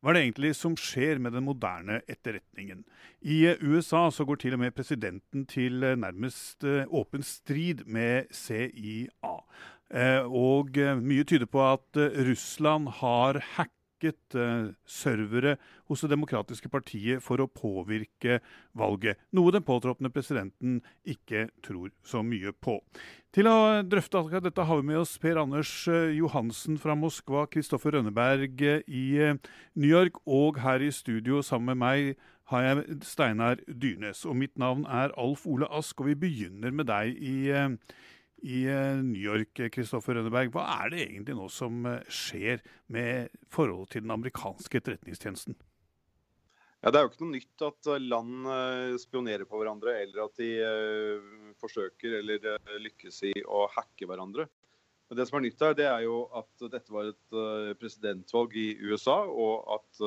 Hva 0.00 0.12
er 0.12 0.16
det 0.16 0.22
egentlig 0.24 0.54
som 0.56 0.76
skjer 0.80 1.20
med 1.20 1.34
den 1.36 1.44
moderne 1.44 2.00
etterretningen? 2.08 2.86
I 3.20 3.52
USA 3.60 4.06
så 4.08 4.24
går 4.24 4.40
til 4.40 4.56
og 4.56 4.62
med 4.62 4.72
presidenten 4.76 5.44
til 5.48 5.84
nærmest 6.00 6.64
åpen 6.88 7.26
strid 7.26 7.84
med 7.84 8.32
CIA. 8.32 9.34
Og 10.24 10.80
mye 11.04 11.26
tyder 11.28 11.50
på 11.50 11.60
at 11.66 12.00
Russland 12.30 12.88
har 13.02 13.42
hacket 13.58 13.79
hacket 14.00 14.34
eh, 14.34 14.72
servere 14.86 15.56
hos 15.88 16.00
Det 16.00 16.10
demokratiske 16.10 16.68
partiet 16.68 17.22
for 17.22 17.40
å 17.40 17.48
påvirke 17.48 18.40
valget. 18.72 19.18
Noe 19.32 19.52
den 19.52 19.62
påtroppende 19.62 20.10
presidenten 20.10 20.80
ikke 21.04 21.50
tror 21.62 21.90
så 22.02 22.22
mye 22.22 22.52
på. 22.52 22.80
Til 23.32 23.46
å 23.46 23.82
drøfte 23.82 24.18
akkurat 24.18 24.42
dette 24.42 24.64
har 24.64 24.80
vi 24.80 24.88
med 24.88 24.98
oss 24.98 25.18
Per 25.18 25.36
Anders 25.36 25.86
eh, 25.88 26.16
Johansen 26.16 26.78
fra 26.78 26.94
Moskva, 26.94 27.46
Kristoffer 27.46 27.92
Rønneberg 27.92 28.62
eh, 28.62 28.82
i 28.88 29.36
New 29.74 29.90
York, 29.90 30.20
og 30.26 30.60
her 30.60 30.80
i 30.80 30.90
studio 30.90 31.42
sammen 31.42 31.76
med 31.76 31.84
meg 31.84 32.16
har 32.50 32.64
jeg 32.64 33.02
Steinar 33.06 33.60
Dyrnes. 33.68 34.24
Og 34.26 34.34
mitt 34.36 34.56
navn 34.58 34.86
er 34.88 35.12
Alf 35.20 35.46
Ole 35.46 35.68
Ask, 35.70 36.00
og 36.00 36.10
vi 36.10 36.18
begynner 36.18 36.72
med 36.74 36.88
deg 36.90 37.14
i 37.14 37.52
i 38.42 38.64
eh, 38.66 39.00
New 39.04 39.20
York, 39.20 39.60
Kristoffer 39.72 40.16
Rønneberg. 40.16 40.52
Hva 40.54 40.66
er 40.80 40.92
det 40.92 41.02
egentlig 41.06 41.36
nå 41.38 41.48
som 41.52 41.84
eh, 41.88 42.06
skjer 42.12 42.62
med 42.92 43.34
forholdet 43.52 43.96
til 43.96 44.06
den 44.06 44.14
amerikanske 44.14 44.80
etterretningstjenesten? 44.80 45.58
Ja, 46.80 46.88
Det 46.88 46.96
er 46.96 47.04
jo 47.04 47.10
ikke 47.10 47.26
noe 47.26 47.34
nytt 47.36 47.66
at 47.66 47.90
eh, 47.92 48.06
land 48.12 48.48
spionerer 49.02 49.44
på 49.48 49.60
hverandre, 49.60 49.98
eller 50.04 50.24
at 50.24 50.40
de 50.40 50.48
uh, 50.64 51.52
forsøker 51.60 52.20
eller 52.22 52.56
uh, 52.56 52.72
lykkes 52.80 53.22
i 53.28 53.34
å 53.44 53.66
hacke 53.74 54.08
hverandre. 54.08 54.48
Men 55.10 55.18
det 55.18 55.26
som 55.26 55.40
er 55.40 55.44
nytt 55.44 55.62
her, 55.64 55.74
det 55.76 55.88
er 55.90 56.04
jo 56.06 56.22
at 56.38 56.66
dette 56.70 56.94
var 56.94 57.10
et 57.10 57.36
uh, 57.36 57.72
presidentvalg 57.76 58.54
i 58.56 58.68
USA, 58.86 59.18
og 59.26 59.66
at 59.76 60.02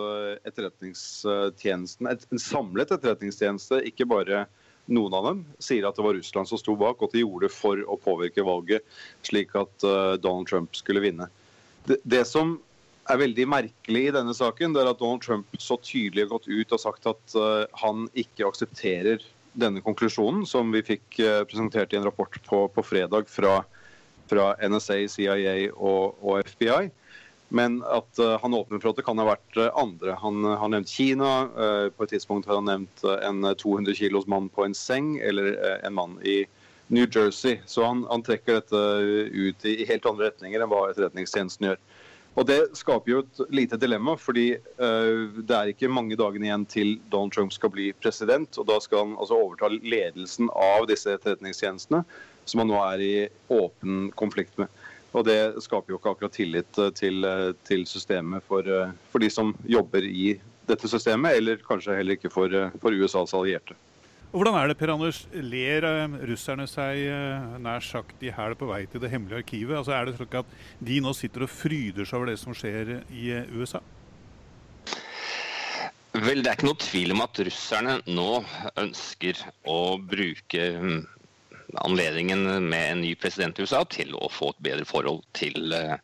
etterretningstjenesten, 0.50 2.10
en 2.10 2.42
samlet 2.42 2.96
etterretningstjeneste, 2.96 3.84
ikke 3.92 4.10
bare 4.10 4.46
noen 4.92 5.16
av 5.16 5.28
dem 5.30 5.42
sier 5.64 5.86
at 5.88 5.98
det 5.98 6.04
var 6.06 6.18
Russland 6.18 6.50
som 6.50 6.60
sto 6.60 6.76
bak, 6.80 7.00
og 7.00 7.10
at 7.10 7.16
de 7.16 7.24
gjorde 7.24 7.48
det 7.48 7.56
for 7.56 7.80
å 7.88 7.98
påvirke 8.00 8.46
valget, 8.46 8.86
slik 9.26 9.56
at 9.60 9.88
uh, 9.88 10.16
Donald 10.20 10.50
Trump 10.50 10.76
skulle 10.76 11.04
vinne. 11.04 11.30
Det, 11.88 12.24
som 12.28 12.58
er 13.12 13.20
veldig 13.20 13.46
merkelig 13.52 14.04
i 14.08 14.16
denne 14.16 14.36
saken, 14.36 14.76
det 14.76 14.84
er 14.84 14.92
at 14.94 15.00
Donald 15.02 15.24
Trump 15.24 15.60
så 15.60 15.78
tydelig 15.84 16.26
har 16.26 16.34
gått 16.36 16.50
ut 16.52 16.76
og 16.76 16.84
sagt 16.84 17.08
at 17.12 17.38
uh, 17.38 17.64
han 17.84 18.08
ikke 18.16 18.48
aksepterer 18.48 19.24
denne 19.60 19.84
konklusjonen, 19.86 20.48
som 20.50 20.72
vi 20.74 20.84
fikk 20.86 21.20
uh, 21.22 21.44
presentert 21.48 21.94
i 21.94 22.00
en 22.00 22.08
rapport 22.08 22.40
på, 22.48 22.66
på 22.74 22.86
fredag 22.86 23.30
fra, 23.32 23.62
fra, 24.32 24.52
NSA, 24.64 25.04
CIA 25.16 25.58
og, 25.76 26.20
og 26.24 26.44
FBI. 26.50 26.92
Men 27.54 27.84
at 27.86 28.20
uh, 28.20 28.40
han 28.42 28.54
åpner 28.54 28.80
for 28.82 28.90
at 28.90 28.98
det 28.98 29.06
kan 29.06 29.20
ha 29.22 29.28
vært 29.28 29.58
uh, 29.62 29.68
andre. 29.78 30.16
Han 30.24 30.42
har 30.58 30.72
nevnt 30.74 30.90
Kina. 30.90 31.34
Uh, 31.54 31.88
på 31.94 32.08
et 32.08 32.16
tidspunkt 32.16 32.48
har 32.50 32.58
han 32.58 32.66
nevnt 32.66 33.04
en 33.14 33.46
200 33.46 33.94
kilos 34.00 34.26
mann 34.26 34.48
på 34.50 34.66
en 34.66 34.74
seng, 34.74 35.20
eller 35.22 35.54
en 35.86 35.94
mann 35.94 36.16
i 36.26 36.44
New 36.90 37.06
Jersey. 37.06 37.60
Så 37.70 37.86
han, 37.86 38.08
han 38.10 38.26
trekker 38.26 38.58
dette 38.58 38.82
ut 39.30 39.68
i, 39.70 39.76
i, 39.84 39.86
helt 39.86 40.10
andre 40.10 40.32
retninger 40.32 40.66
enn 40.66 40.72
hva 40.72 40.88
Etterretningstjenesten 40.90 41.70
gjør. 41.70 41.84
Og 42.34 42.50
Det 42.50 42.58
skaper 42.74 43.12
jo 43.12 43.22
et 43.22 43.44
lite 43.54 43.78
dilemma, 43.78 44.16
fordi 44.18 44.56
det 44.58 45.54
er 45.54 45.70
ikke 45.70 45.92
mange 45.94 46.18
dagene 46.18 46.48
igjen 46.48 46.64
til 46.66 46.96
Donald 47.14 47.36
Trump 47.36 47.54
skal 47.54 47.70
bli 47.76 47.92
president. 48.02 48.58
og 48.58 48.66
Da 48.72 48.80
skal 48.82 49.04
han 49.04 49.14
altså 49.22 49.38
overta 49.38 49.70
ledelsen 49.76 50.50
av 50.58 50.88
disse 50.90 51.14
etterretningstjenestene, 51.14 52.02
som 52.50 52.64
han 52.64 52.74
nå 52.74 52.82
er 52.82 53.06
i 53.06 53.14
åpen 53.54 54.10
konflikt 54.18 54.58
med. 54.58 54.74
Og 55.14 55.26
det 55.28 55.38
skaper 55.62 55.94
jo 55.94 56.00
ikke 56.00 56.14
akkurat 56.16 56.34
tillit 56.34 56.82
eh, 56.82 56.92
til, 56.98 57.24
eh, 57.28 57.54
til 57.68 57.86
systemet 57.90 58.46
for, 58.50 58.66
eh, 58.66 58.94
for, 59.12 59.22
de 59.22 59.30
som 59.30 59.54
jobber 59.70 60.06
i 60.06 60.34
dette 60.68 60.90
systemet, 60.90 61.38
eller 61.38 61.62
kanskje 61.68 61.98
heller 62.00 62.18
ikke 62.18 62.32
for, 62.34 62.50
for 62.82 62.96
USAs 62.96 63.36
allierte. 63.38 63.78
Og 64.34 64.42
Hvordan 64.42 64.56
er 64.58 64.72
det, 64.72 64.78
Per 64.80 64.90
Anders? 64.90 65.20
Ler 65.36 65.86
russerne 66.26 66.66
seg 66.66 67.04
nær 67.62 67.84
sagt 67.86 68.24
i 68.26 68.32
hæl 68.34 68.56
på 68.58 68.66
vei 68.66 68.88
til 68.90 69.04
det 69.04 69.12
hemmelige 69.12 69.44
arkivet? 69.44 69.76
Altså 69.78 69.94
Er 69.94 70.08
det 70.08 70.16
slik 70.18 70.34
at 70.40 70.56
de 70.82 71.02
nå 71.06 71.14
sitter 71.14 71.46
og 71.46 71.52
fryder 71.54 72.08
seg 72.08 72.18
over 72.18 72.32
det 72.32 72.40
som 72.42 72.56
skjer 72.58 72.96
i 73.14 73.28
USA? 73.54 73.84
Vel, 76.14 76.42
Det 76.42 76.50
er 76.50 76.58
ikke 76.58 76.72
noe 76.72 76.82
tvil 76.82 77.14
om 77.14 77.22
at 77.28 77.44
russerne 77.46 78.00
nå 78.10 78.32
ønsker 78.82 79.38
å 79.70 79.78
bruke 80.02 80.66
mm, 80.82 81.00
anledningen 81.82 82.70
med 82.70 82.92
en 82.92 83.02
ny 83.02 83.16
president 83.16 83.60
i 83.60 83.66
USA 83.66 83.84
til 83.90 84.14
å 84.18 84.30
få 84.32 84.52
et 84.54 84.64
bedre 84.68 84.88
forhold 84.88 85.24
til, 85.38 85.74
eh, 85.74 85.96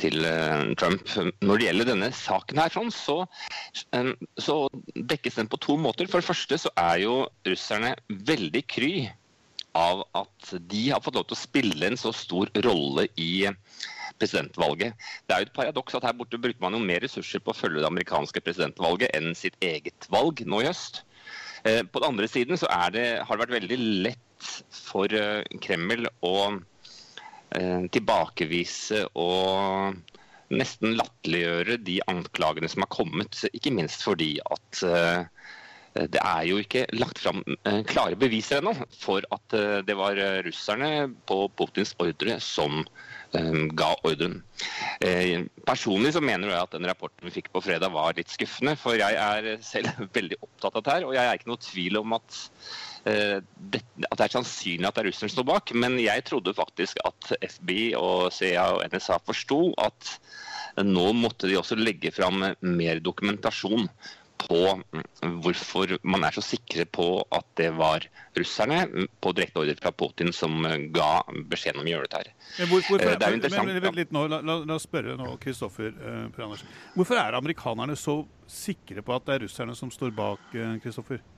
til 0.00 0.24
eh, 0.24 0.74
Trump. 0.80 1.08
Når 1.40 1.58
det 1.58 1.68
gjelder 1.68 1.90
denne 1.90 2.10
saken, 2.14 2.60
her, 2.60 2.74
så, 2.94 3.18
eh, 3.92 4.12
så, 4.38 4.58
dekkes 4.94 5.40
den 5.40 5.48
på 5.48 5.60
to 5.64 5.78
måter. 5.80 6.08
For 6.08 6.20
det 6.20 6.28
første 6.28 6.60
så 6.66 6.72
er 6.76 7.04
jo 7.04 7.16
russerne 7.46 7.94
veldig 8.08 8.64
kry 8.68 8.92
av 9.78 10.04
at 10.18 10.54
de 10.70 10.88
har 10.90 11.02
fått 11.04 11.18
lov 11.18 11.28
til 11.28 11.36
å 11.36 11.42
spille 11.42 11.86
en 11.86 11.98
så 12.00 12.12
stor 12.12 12.50
rolle 12.64 13.06
i 13.20 13.48
presidentvalget. 14.18 14.96
Det 15.28 15.34
er 15.34 15.44
jo 15.44 15.46
et 15.46 15.54
paradoks 15.54 15.94
at 15.94 16.08
her 16.08 16.16
borte 16.18 16.40
bruker 16.40 16.58
man 16.60 16.74
jo 16.74 16.80
mer 16.82 17.04
ressurser 17.04 17.38
på 17.44 17.52
å 17.52 17.58
følge 17.58 17.84
det 17.84 17.86
amerikanske 17.86 18.42
presidentvalget 18.42 19.14
enn 19.14 19.36
sitt 19.38 19.54
eget 19.62 20.08
valg 20.10 20.42
nå 20.42 20.64
i 20.64 20.66
høst. 20.66 21.04
På 21.62 22.00
den 22.00 22.08
andre 22.08 22.26
siden 22.30 22.58
så 22.58 22.66
det, 22.94 23.04
har 23.22 23.36
det 23.36 23.44
vært 23.44 23.54
veldig 23.60 23.78
lett 24.08 24.27
for 24.88 25.12
eh, 25.14 25.42
Kreml 25.62 26.08
å 26.26 26.34
eh, 26.50 27.86
tilbakevise 27.94 29.04
og 29.18 29.98
nesten 30.48 30.96
latterliggjøre 30.96 31.78
de 31.84 31.98
anklagene 32.08 32.70
som 32.72 32.84
har 32.84 32.92
kommet, 32.94 33.42
ikke 33.52 33.74
minst 33.74 34.04
fordi 34.06 34.36
at 34.48 34.82
eh, 34.88 35.26
det 35.98 36.20
er 36.22 36.44
jo 36.46 36.60
ikke 36.62 36.84
lagt 36.94 37.18
fram 37.18 37.40
klare 37.88 38.14
beviser 38.20 38.60
ennå 38.60 38.70
for 38.94 39.24
at 39.34 39.54
det 39.88 39.96
var 39.98 40.20
russerne 40.46 41.08
på 41.26 41.38
Putins 41.58 41.90
ordre 41.98 42.36
som 42.44 42.84
ga 43.32 43.88
ordren. 44.06 44.36
Personlig 45.66 46.12
så 46.14 46.22
mener 46.22 46.52
jeg 46.52 46.60
at 46.60 46.76
den 46.76 46.86
rapporten 46.86 47.26
vi 47.26 47.34
fikk 47.40 47.50
på 47.50 47.64
fredag 47.64 47.90
var 47.96 48.14
litt 48.14 48.30
skuffende. 48.30 48.76
For 48.78 49.00
jeg 49.00 49.18
er 49.18 49.64
selv 49.64 49.90
veldig 50.20 50.38
opptatt 50.38 50.78
av 50.78 50.84
dette 50.84 51.08
og 51.08 51.16
jeg 51.16 51.24
er 51.24 51.40
ikke 51.40 51.50
noe 51.50 51.66
tvil 51.66 51.98
om 52.04 52.14
at 52.20 52.38
Eh, 53.08 53.38
at 53.38 54.18
det 54.18 54.26
er 54.26 54.34
sannsynlig 54.36 54.88
at 54.88 54.98
det 54.98 55.04
er 55.04 55.10
russerne 55.10 55.32
som 55.32 55.40
står 55.40 55.48
bak. 55.48 55.74
Men 55.78 55.98
jeg 56.02 56.26
trodde 56.28 56.56
faktisk 56.56 57.00
at 57.08 57.32
FBI 57.40 57.94
og 57.98 58.28
CIA 58.34 58.68
og 58.76 58.84
NSA 58.92 59.20
forsto 59.24 59.62
at 59.80 60.14
nå 60.84 61.10
måtte 61.16 61.48
de 61.50 61.58
også 61.58 61.78
legge 61.78 62.12
fram 62.14 62.44
mer 62.60 63.00
dokumentasjon 63.02 63.88
på 64.38 64.58
mm, 64.78 65.38
hvorfor 65.42 65.96
man 66.06 66.22
er 66.22 66.36
så 66.36 66.42
sikre 66.44 66.84
på 66.86 67.06
at 67.34 67.46
det 67.58 67.72
var 67.74 68.04
russerne 68.38 69.06
på 69.18 69.32
direkte 69.34 69.58
ordre 69.64 69.74
fra 69.80 69.90
Putin 69.90 70.30
som 70.36 70.62
ga 70.94 71.08
beskjeden 71.50 71.82
om 71.82 71.88
å 71.88 71.90
gjøre 71.90 72.06
dette 72.06 72.20
her. 72.20 72.30
Men 72.60 72.70
hvorfor, 72.70 73.02
eh, 73.02 73.16
det 73.16 73.26
er 73.26 73.34
jo 73.34 73.40
interessant. 73.40 73.72
Men, 73.72 73.88
men, 73.88 74.12
nå, 74.14 74.22
la, 74.38 74.76
oss 74.76 74.86
spørre 74.86 75.16
nå, 75.18 75.32
Kristoffer 75.42 75.90
eh, 75.90 76.62
Hvorfor 76.94 77.18
er 77.18 77.40
amerikanerne 77.40 77.98
så 77.98 78.20
sikre 78.48 79.02
på 79.02 79.16
at 79.16 79.26
det 79.26 79.34
er 79.34 79.44
russerne 79.48 79.74
som 79.78 79.90
står 79.94 80.14
bak, 80.14 80.46
Kristoffer? 80.84 81.18
Eh, 81.18 81.34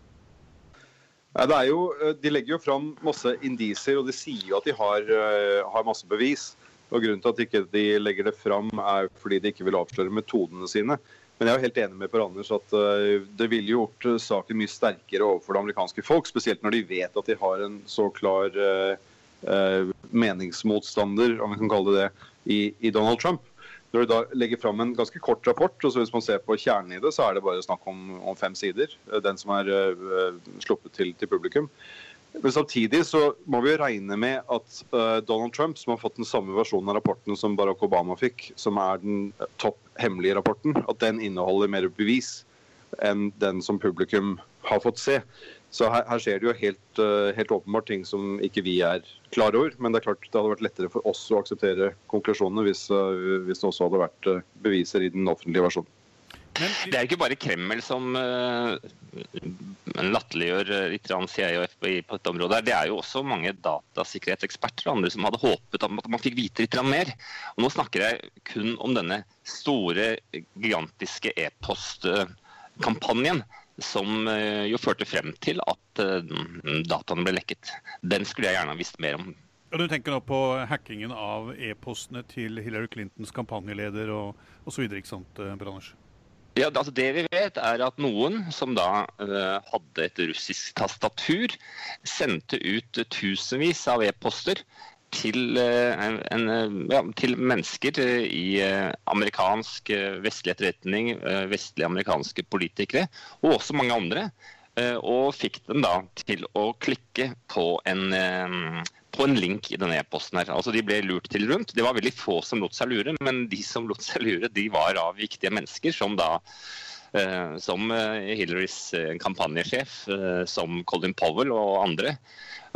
jo, 1.38 1.94
eh, 2.02 2.14
de 2.20 2.30
legger 2.30 2.56
jo 2.56 2.58
fram 2.58 2.96
masse 3.02 3.36
indisier, 3.42 3.98
og 3.98 4.06
de 4.06 4.12
sier 4.12 4.48
jo 4.48 4.58
at 4.58 4.66
de 4.66 4.74
har, 4.74 5.00
uh, 5.06 5.70
har, 5.70 5.86
masse 5.86 6.06
bevis. 6.06 6.56
Og 6.90 7.02
Grunnen 7.02 7.22
til 7.22 7.30
at 7.30 7.36
de 7.38 7.46
ikke 7.46 8.00
legger 8.00 8.24
det 8.26 8.34
fram, 8.34 8.70
er 8.78 9.08
fordi 9.22 9.38
de 9.38 9.52
ikke 9.52 9.64
vil 9.64 9.78
avsløre 9.78 10.10
metodene 10.10 10.66
sine. 10.68 10.98
Men 11.38 11.48
jeg 11.48 11.54
er 11.54 11.58
jo 11.58 11.66
helt 11.68 11.78
enig 11.78 11.96
med 11.96 12.10
Per 12.10 12.24
Anders 12.24 12.50
at 12.50 12.74
uh, 12.74 13.22
det 13.38 13.50
ville 13.50 13.76
gjort 13.76 14.08
saken 14.20 14.58
mye 14.58 14.70
sterkere 14.70 15.28
overfor 15.28 15.54
det 15.54 15.62
amerikanske 15.62 16.02
folk. 16.02 16.26
Spesielt 16.26 16.62
når 16.66 16.74
de 16.74 16.82
vet 16.90 17.16
at 17.16 17.30
de 17.30 17.38
har 17.38 17.64
en 17.66 17.80
så 17.86 18.10
klar 18.12 18.50
meningsmotstander, 20.12 21.38
om 21.40 21.54
vi 21.54 21.56
kan 21.62 21.70
kalle 21.72 21.94
det 21.94 22.08
det, 22.44 22.72
i 22.84 22.90
Donald 22.92 23.22
Trump. 23.22 23.40
Når 23.90 24.04
du 24.04 24.10
da 24.12 24.20
legger 24.38 24.60
fram 24.62 24.80
en 24.82 24.92
ganske 24.94 25.18
kort 25.22 25.46
rapport, 25.48 25.74
og 25.82 25.90
så 25.90 26.02
hvis 26.02 26.12
man 26.14 26.22
ser 26.22 26.38
på 26.44 26.58
kjernen 26.60 26.94
i 26.94 27.00
det, 27.02 27.10
så 27.16 27.26
er 27.26 27.36
det 27.36 27.42
bare 27.46 27.64
snakk 27.64 27.88
om, 27.90 28.20
om 28.22 28.38
fem 28.38 28.54
sider. 28.58 28.92
Eh, 29.10 29.18
den 29.24 29.40
som 29.40 29.50
er 29.56 29.70
uh, 29.70 30.38
sluppet 30.62 30.94
til, 30.94 31.10
til, 31.18 31.30
publikum. 31.30 31.66
Men 32.36 32.54
samtidig 32.54 33.02
så 33.08 33.32
må 33.50 33.58
vi 33.64 33.72
jo 33.72 33.80
regne 33.80 34.18
med 34.22 34.46
at 34.46 34.76
uh, 34.94 35.18
Donald 35.26 35.56
Trump, 35.56 35.80
som 35.80 35.96
har 35.96 36.02
fått 36.02 36.20
den 36.20 36.28
samme 36.28 36.54
versjonen 36.54 36.92
av 36.92 37.00
rapporten 37.00 37.34
som 37.38 37.56
Barack 37.58 37.82
Obama 37.82 38.14
fikk, 38.18 38.52
som 38.54 38.78
er 38.78 39.02
den 39.02 39.32
topp 39.58 39.80
hemmelige 39.98 40.38
rapporten, 40.38 40.78
at 40.86 41.02
den 41.02 41.18
inneholder 41.18 41.72
mer 41.74 41.90
bevis 41.98 42.44
enn 43.06 43.32
den 43.42 43.58
som 43.62 43.78
publikum 43.82 44.36
har 44.66 44.82
fått 44.82 45.02
se. 45.02 45.18
Så 45.70 45.86
her, 45.86 46.02
her, 46.10 46.18
skjer 46.18 46.40
det 46.42 46.48
jo 46.48 46.54
helt, 46.58 46.98
uh, 46.98 47.30
helt, 47.36 47.52
åpenbart 47.54 47.86
ting 47.90 48.02
som 48.06 48.40
ikke 48.42 48.64
vi 48.66 48.80
er 48.82 49.04
klar 49.34 49.54
over. 49.54 49.70
Men 49.78 49.94
det 49.94 50.00
er 50.00 50.08
klart 50.08 50.26
det 50.26 50.34
hadde 50.34 50.54
vært 50.56 50.66
lettere 50.66 50.90
for 50.90 51.06
oss 51.06 51.22
å 51.30 51.38
akseptere 51.38 51.92
konklusjonene 52.10 52.66
hvis, 52.66 52.88
uh, 52.90 53.38
hvis 53.46 53.62
det 53.62 53.68
også 53.70 53.86
hadde 53.86 54.02
vært 54.02 54.30
uh, 54.30 54.42
beviser 54.66 55.06
i 55.06 55.12
den 55.14 55.30
offentlige 55.30 55.68
versjonen. 55.68 55.96
Det 56.60 56.96
er 56.98 57.06
ikke 57.06 57.20
bare 57.20 57.38
Kreml 57.38 57.78
som 57.80 58.16
uh, 58.18 58.74
latterliggjør 60.02 60.90
litt 60.92 61.06
CIA 61.06 61.60
og 61.60 61.68
FBI 61.76 62.02
på 62.04 62.18
dette 62.18 62.32
området. 62.34 62.64
Det 62.66 62.74
er 62.74 62.90
jo 62.90 62.98
også 62.98 63.22
mange 63.24 63.54
datasikkerhetseksperter 63.62 64.90
og 64.90 64.96
andre 64.96 65.12
som 65.14 65.24
hadde 65.28 65.40
håpet 65.40 65.86
at 65.86 65.94
man 65.94 66.22
fikk 66.22 66.36
vite 66.36 66.66
litt 66.66 66.76
mer. 66.84 67.14
Og 67.54 67.64
nå 67.64 67.68
snakker 67.72 68.04
jeg 68.04 68.14
kun 68.50 68.74
om 68.82 68.98
denne 68.98 69.22
store, 69.46 70.18
gigantiske 70.34 71.30
e-postkampanjen 71.46 73.40
som 73.80 74.28
jo 74.68 74.78
førte 74.80 75.06
frem 75.08 75.32
til 75.44 75.60
at 75.66 76.02
dataene 76.86 77.24
ble 77.26 77.34
lekket. 77.38 77.72
Den 78.04 78.26
skulle 78.28 78.50
jeg 78.50 78.58
gjerne 78.58 78.74
ha 78.74 78.78
visst 78.78 79.00
mer 79.00 79.16
om. 79.18 79.30
Og 79.70 79.78
Du 79.78 79.86
tenker 79.86 80.10
nå 80.10 80.18
på 80.26 80.38
hackingen 80.66 81.12
av 81.14 81.52
e-postene 81.54 82.24
til 82.26 82.58
Hillary 82.58 82.90
Clintons 82.90 83.30
kampanjeleder 83.34 84.10
og 84.10 84.38
osv., 84.66 84.88
ikke 84.88 85.12
sant, 85.12 85.38
eh, 85.38 85.54
Branders? 85.58 85.92
Ja, 86.58 86.66
altså 86.66 86.90
Det 86.90 87.06
vi 87.14 87.22
vet, 87.30 87.56
er 87.62 87.84
at 87.86 88.00
noen 88.02 88.42
som 88.50 88.74
da 88.74 89.06
uh, 89.22 89.62
hadde 89.70 90.02
et 90.02 90.18
russisk 90.32 90.74
tastatur, 90.80 91.54
sendte 92.02 92.58
ut 92.58 92.98
tusenvis 93.14 93.84
av 93.88 94.02
e-poster 94.02 94.58
til, 95.14 95.58
uh, 95.58 96.06
en, 96.32 96.46
ja, 96.92 97.02
til, 97.18 97.36
mennesker 97.36 97.98
i 98.00 98.44
uh, 98.62 98.92
amerikansk 99.10 99.92
vestlig 100.24 100.54
etterretning, 100.54 101.12
vestlige 101.50 101.88
amerikanske 101.88 102.46
politikere, 102.50 103.08
og 103.42 103.58
også 103.58 103.76
mange 103.78 103.96
andre. 103.96 104.30
og 105.02 105.34
fikk 105.34 105.58
dem 105.66 105.82
da 105.82 105.96
til 106.16 106.44
å 106.56 106.70
klikke 106.80 107.32
på 107.50 107.64
en 107.90 108.14
på 109.10 109.26
en 109.26 109.36
link 109.36 109.70
i 109.72 109.78
denne 109.80 109.98
e-posten. 110.00 110.38
her. 110.38 110.52
Altså 110.54 110.72
De 110.74 110.82
ble 110.86 111.00
lurt 111.04 111.28
til 111.32 111.48
rundt. 111.50 111.74
Det 111.76 111.84
var 111.84 111.96
veldig 111.98 112.12
få 112.14 112.40
som 112.46 112.62
lot 112.62 112.76
seg 112.76 112.92
lure, 112.92 113.16
men 113.26 113.46
de 113.50 113.62
som 113.66 113.88
lot 113.90 114.02
seg 114.04 114.24
lure, 114.24 114.48
de 114.48 114.68
var 114.72 114.98
av 115.00 115.18
viktige 115.18 115.52
mennesker, 115.54 115.94
som 115.94 116.16
da 116.18 116.38
eh, 117.18 117.56
som 117.62 117.90
eh, 117.94 118.32
Hillarys 118.38 118.78
eh, 118.94 119.16
kampanjesjef, 119.22 119.96
eh, 120.14 120.44
som 120.50 120.82
Colin 120.90 121.16
Powell 121.18 121.52
og 121.54 121.82
andre. 121.82 122.16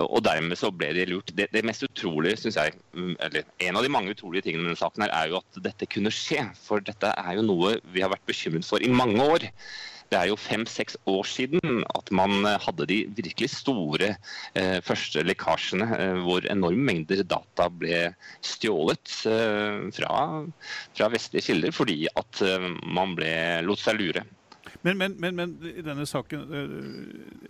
Og 0.03 0.25
dermed 0.27 0.59
så 0.59 0.73
ble 0.75 0.91
de 0.97 1.07
lurt. 1.07 1.31
Det, 1.39 1.47
det 1.55 1.65
mest 1.67 1.85
utrolige, 1.87 2.41
syns 2.43 2.59
jeg, 2.59 2.75
mm, 2.97 3.15
eller 3.23 3.47
en 3.69 3.79
av 3.79 3.87
de 3.87 3.93
mange 3.93 4.15
utrolige 4.15 4.49
tingene 4.49 4.65
med 4.65 4.73
denne 4.73 4.83
saken 4.83 5.07
her, 5.07 5.15
er 5.15 5.31
jo 5.31 5.41
at 5.41 5.65
dette 5.69 5.91
kunne 5.91 6.13
skje. 6.15 6.43
For 6.67 6.83
dette 6.83 7.13
er 7.15 7.39
jo 7.39 7.47
noe 7.47 7.77
vi 7.95 8.03
har 8.03 8.13
vært 8.13 8.27
bekymret 8.27 8.67
for 8.67 8.83
i 8.83 8.91
mange 8.91 9.23
år. 9.23 9.51
Det 10.13 10.19
er 10.21 10.29
jo 10.29 10.37
fem-seks 10.39 10.99
år 11.11 11.25
siden 11.27 11.81
at 11.97 12.11
man 12.15 12.45
eh, 12.47 12.61
hadde 12.63 12.87
de 12.91 12.99
virkelig 13.17 13.49
store 13.55 14.13
eh, 14.13 14.79
første 14.85 15.25
lekkasjene, 15.25 15.89
eh, 15.97 16.21
hvor 16.27 16.45
enorme 16.53 16.85
mengder 16.91 17.25
data 17.27 17.71
ble 17.73 18.03
stjålet 18.45 19.17
eh, 19.31 19.89
fra, 19.97 20.15
fra, 20.95 21.11
vestlige 21.15 21.49
kilder 21.49 21.75
fordi 21.75 21.99
at 22.13 22.45
eh, 22.45 22.69
man 22.85 23.17
ble, 23.19 23.33
lot 23.67 23.81
seg 23.81 23.99
lure. 23.99 24.27
Men, 24.83 24.99
men, 24.99 25.17
men, 25.21 25.37
men, 25.39 25.57
denne 25.63 26.07
saken 26.09 26.45
uh, 26.51 26.77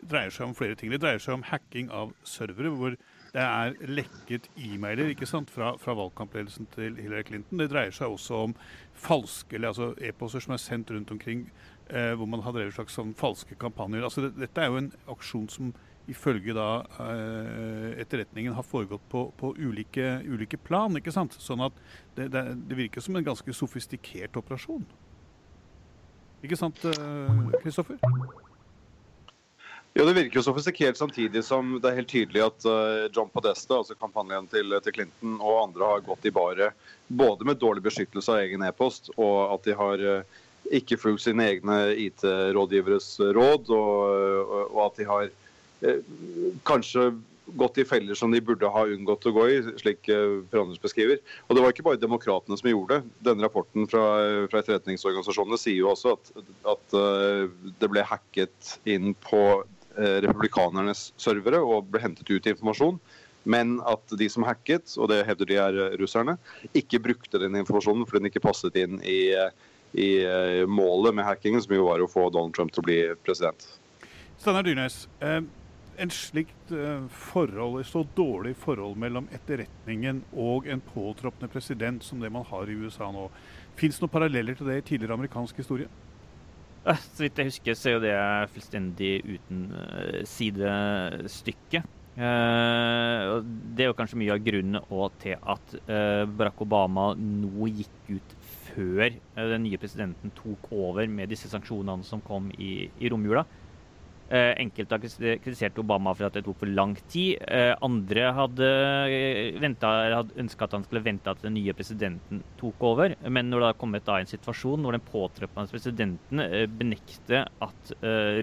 dreier 0.05 0.35
seg 0.35 0.49
om 0.49 0.55
flere 0.57 0.77
ting. 0.79 0.93
Det 0.93 1.01
dreier 1.03 1.23
seg 1.23 1.39
om 1.39 1.47
hacking 1.49 1.91
av 1.95 2.13
servere, 2.29 2.73
hvor 2.75 2.97
det 3.35 3.43
er 3.43 3.73
lekket 3.91 4.47
e-mailer 4.63 5.11
ikke 5.11 5.27
sant, 5.27 5.51
fra, 5.51 5.73
fra 5.83 5.97
valgkampledelsen 5.99 6.69
til 6.75 7.01
Hillary 7.01 7.25
Clinton. 7.27 7.59
Det 7.59 7.71
dreier 7.73 7.95
seg 7.95 8.13
også 8.15 8.45
om 8.49 8.55
falske, 8.95 9.59
altså 9.59 9.91
e-poster 9.99 10.45
som 10.45 10.55
er 10.55 10.63
sendt 10.63 10.93
rundt 10.95 11.11
omkring 11.11 11.49
eh, 11.89 12.13
hvor 12.15 12.31
man 12.31 12.45
har 12.45 12.55
drevet 12.55 12.77
slags 12.77 12.95
sånn 12.95 13.11
falske 13.19 13.59
kampanjer. 13.59 14.07
Altså, 14.07 14.29
det, 14.29 14.37
dette 14.39 14.63
er 14.63 14.71
jo 14.71 14.79
en 14.85 14.93
aksjon 15.17 15.51
som 15.51 15.75
ifølge 16.11 16.55
da 16.55 16.69
eh, 17.01 18.01
etterretningen 18.05 18.55
har 18.55 18.67
foregått 18.67 19.05
på, 19.11 19.27
på 19.41 19.55
ulike, 19.57 20.21
ulike, 20.29 20.61
plan. 20.61 20.95
ikke 21.01 21.15
sant? 21.15 21.37
Sånn 21.41 21.65
at 21.65 21.79
det, 22.15 22.29
det, 22.35 22.45
det, 22.69 22.79
virker 22.79 23.05
som 23.05 23.17
en 23.17 23.27
ganske 23.27 23.57
sofistikert 23.57 24.37
operasjon. 24.39 24.85
Ikke 26.45 26.59
sant, 26.61 26.81
Kristoffer? 27.63 27.97
Eh, 27.97 28.25
ja, 29.95 30.05
Det 30.05 30.13
virker 30.13 30.41
jo 30.41 30.45
sofistikert 30.45 30.99
samtidig 30.99 31.45
som 31.47 31.77
det 31.81 31.91
er 31.91 32.01
helt 32.01 32.11
tydelig 32.11 32.43
at 32.45 32.67
uh, 32.69 33.07
John 33.15 33.31
Podesta, 33.33 33.79
altså 33.81 33.97
kampanjen 33.97 34.49
til, 34.53 34.75
til, 34.85 34.97
Clinton 34.97 35.39
og 35.39 35.61
andre 35.69 35.93
har 35.93 36.05
gått 36.05 36.27
i 36.27 36.35
baret 36.35 36.75
både 37.07 37.47
med 37.47 37.61
dårlig 37.63 37.85
beskyttelse 37.85 38.33
av 38.33 38.43
egen 38.43 38.65
e-post 38.67 39.13
og 39.15 39.55
at 39.55 39.69
de 39.69 39.77
har 39.79 40.03
uh, 40.03 40.43
ikke 40.73 40.99
fulgt 41.01 41.25
sine 41.25 41.47
egne 41.53 41.79
IT-rådgiveres 42.07 43.09
råd, 43.37 43.71
og, 43.75 44.53
og, 44.71 44.81
at 44.87 45.01
de 45.01 45.07
har 45.09 45.31
eh, 45.85 46.01
kanskje 46.67 47.11
gått 47.47 47.79
i 47.79 47.85
feller 47.85 48.17
som 48.19 48.33
de 48.33 48.41
burde 48.45 48.71
ha 48.71 48.85
unngått 48.89 49.27
å 49.29 49.33
gå 49.35 49.47
i, 49.53 49.57
slik 49.81 50.09
eh, 50.13 50.77
beskriver. 50.83 51.21
Og 51.49 51.57
Det 51.57 51.65
var 51.65 51.75
ikke 51.75 51.87
bare 51.87 52.01
demokratene 52.01 52.59
som 52.61 52.71
gjorde 52.71 53.01
det. 53.01 53.17
Denne 53.31 53.45
Rapporten 53.45 53.89
fra, 53.91 54.05
fra 54.51 54.63
etterretningsorganisasjonene 54.63 55.61
sier 55.61 55.83
jo 55.83 55.91
også 55.93 56.15
at, 56.17 56.33
at 56.75 56.97
uh, 56.97 57.45
det 57.81 57.91
ble 57.93 58.07
hacket 58.07 58.79
inn 58.89 59.13
på 59.27 59.43
uh, 59.61 60.17
republikanernes 60.25 61.11
servere 61.21 61.61
og 61.61 61.91
ble 61.93 62.03
hentet 62.03 62.33
ut 62.33 62.49
informasjon. 62.55 62.99
Men 63.45 63.77
at 63.85 64.17
de 64.17 64.31
som 64.33 64.47
hacket, 64.49 64.97
og 64.97 65.11
det 65.13 65.21
hevder 65.29 65.51
de 65.51 65.61
er 65.61 65.79
russerne, 66.01 66.39
ikke 66.73 67.03
brukte 67.05 67.43
den 67.43 67.61
informasjonen 67.61 68.09
fordi 68.09 68.23
den 68.23 68.33
ikke 68.33 68.47
passet 68.47 68.79
inn 68.81 69.03
i 69.05 69.37
i 69.95 70.25
eh, 70.25 70.67
målet 70.67 71.15
med 71.15 71.25
hackingen, 71.25 71.63
som 71.63 71.75
jo 71.77 71.87
var 71.87 72.03
å 72.03 72.11
få 72.11 72.27
Donald 72.35 72.55
Trump 72.57 72.75
til 72.75 72.83
å 72.83 72.87
bli 72.89 72.99
president. 73.27 73.67
Steinar 74.41 74.67
Dyrnes, 74.67 75.05
eh, 75.23 75.41
en 76.01 76.13
slikt 76.13 76.73
eh, 76.75 77.05
forhold, 77.31 77.81
et 77.81 77.89
så 77.89 78.05
dårlig 78.17 78.55
forhold 78.61 78.99
mellom 79.01 79.29
etterretningen 79.35 80.23
og 80.33 80.69
en 80.71 80.83
påtroppende 80.93 81.51
president 81.53 82.05
som 82.05 82.23
det 82.23 82.33
man 82.33 82.47
har 82.49 82.71
i 82.71 82.77
USA 82.79 83.11
nå, 83.15 83.29
fins 83.79 84.01
noen 84.03 84.13
paralleller 84.13 84.59
til 84.59 84.71
det 84.71 84.81
i 84.81 84.87
tidligere 84.93 85.19
amerikansk 85.19 85.63
historie? 85.63 85.91
Så 86.85 87.25
vidt 87.25 87.39
jeg 87.41 87.49
husker, 87.49 87.77
så 87.79 87.89
er 87.89 87.95
jo 87.95 88.05
det 88.05 88.17
fullstendig 88.53 89.13
uten 89.25 89.61
sidestykke. 90.29 91.81
Uh, 92.15 93.41
det 93.75 93.87
er 93.87 93.89
jo 93.89 93.97
kanskje 93.99 94.19
mye 94.21 94.35
av 94.37 94.43
grunnen 94.45 94.85
til 95.19 95.35
at 95.35 95.73
Barack 96.37 96.61
Obama 96.63 97.09
nå 97.19 97.71
gikk 97.73 98.13
ut 98.13 98.37
før 98.75 99.07
eh, 99.07 99.49
den 99.51 99.65
nye 99.67 99.81
presidenten 99.81 100.33
tok 100.37 100.71
over 100.75 101.09
med 101.11 101.31
disse 101.33 101.51
sanksjonene 101.51 102.07
som 102.07 102.23
kom 102.25 102.51
i, 102.59 102.89
i 102.99 103.11
romjula. 103.13 103.45
Eh, 104.31 104.55
enkelte 104.57 104.97
har 104.97 105.03
kritisert 105.45 105.79
Obama 105.79 106.15
for 106.17 106.25
at 106.25 106.37
det 106.39 106.45
tok 106.47 106.63
for 106.63 106.71
lang 106.73 106.95
tid. 107.13 107.43
Eh, 107.45 107.75
andre 107.85 108.31
hadde, 108.33 108.69
hadde 109.61 110.39
ønska 110.41 110.65
at 110.65 110.77
han 110.79 110.87
skulle 110.87 111.05
vente 111.05 111.29
at 111.29 111.43
den 111.45 111.59
nye 111.59 111.75
presidenten 111.77 112.41
tok 112.61 112.87
over. 112.89 113.17
Men 113.29 113.51
når 113.53 113.61
det 113.61 113.69
har 113.69 113.83
kommet 113.83 114.07
da 114.07 114.17
en 114.19 114.31
situasjon 114.31 114.81
hvor 114.81 114.97
den 114.97 115.05
påtroppende 115.05 115.75
presidenten 115.75 116.41
benekter 116.79 117.45
at 117.63 117.93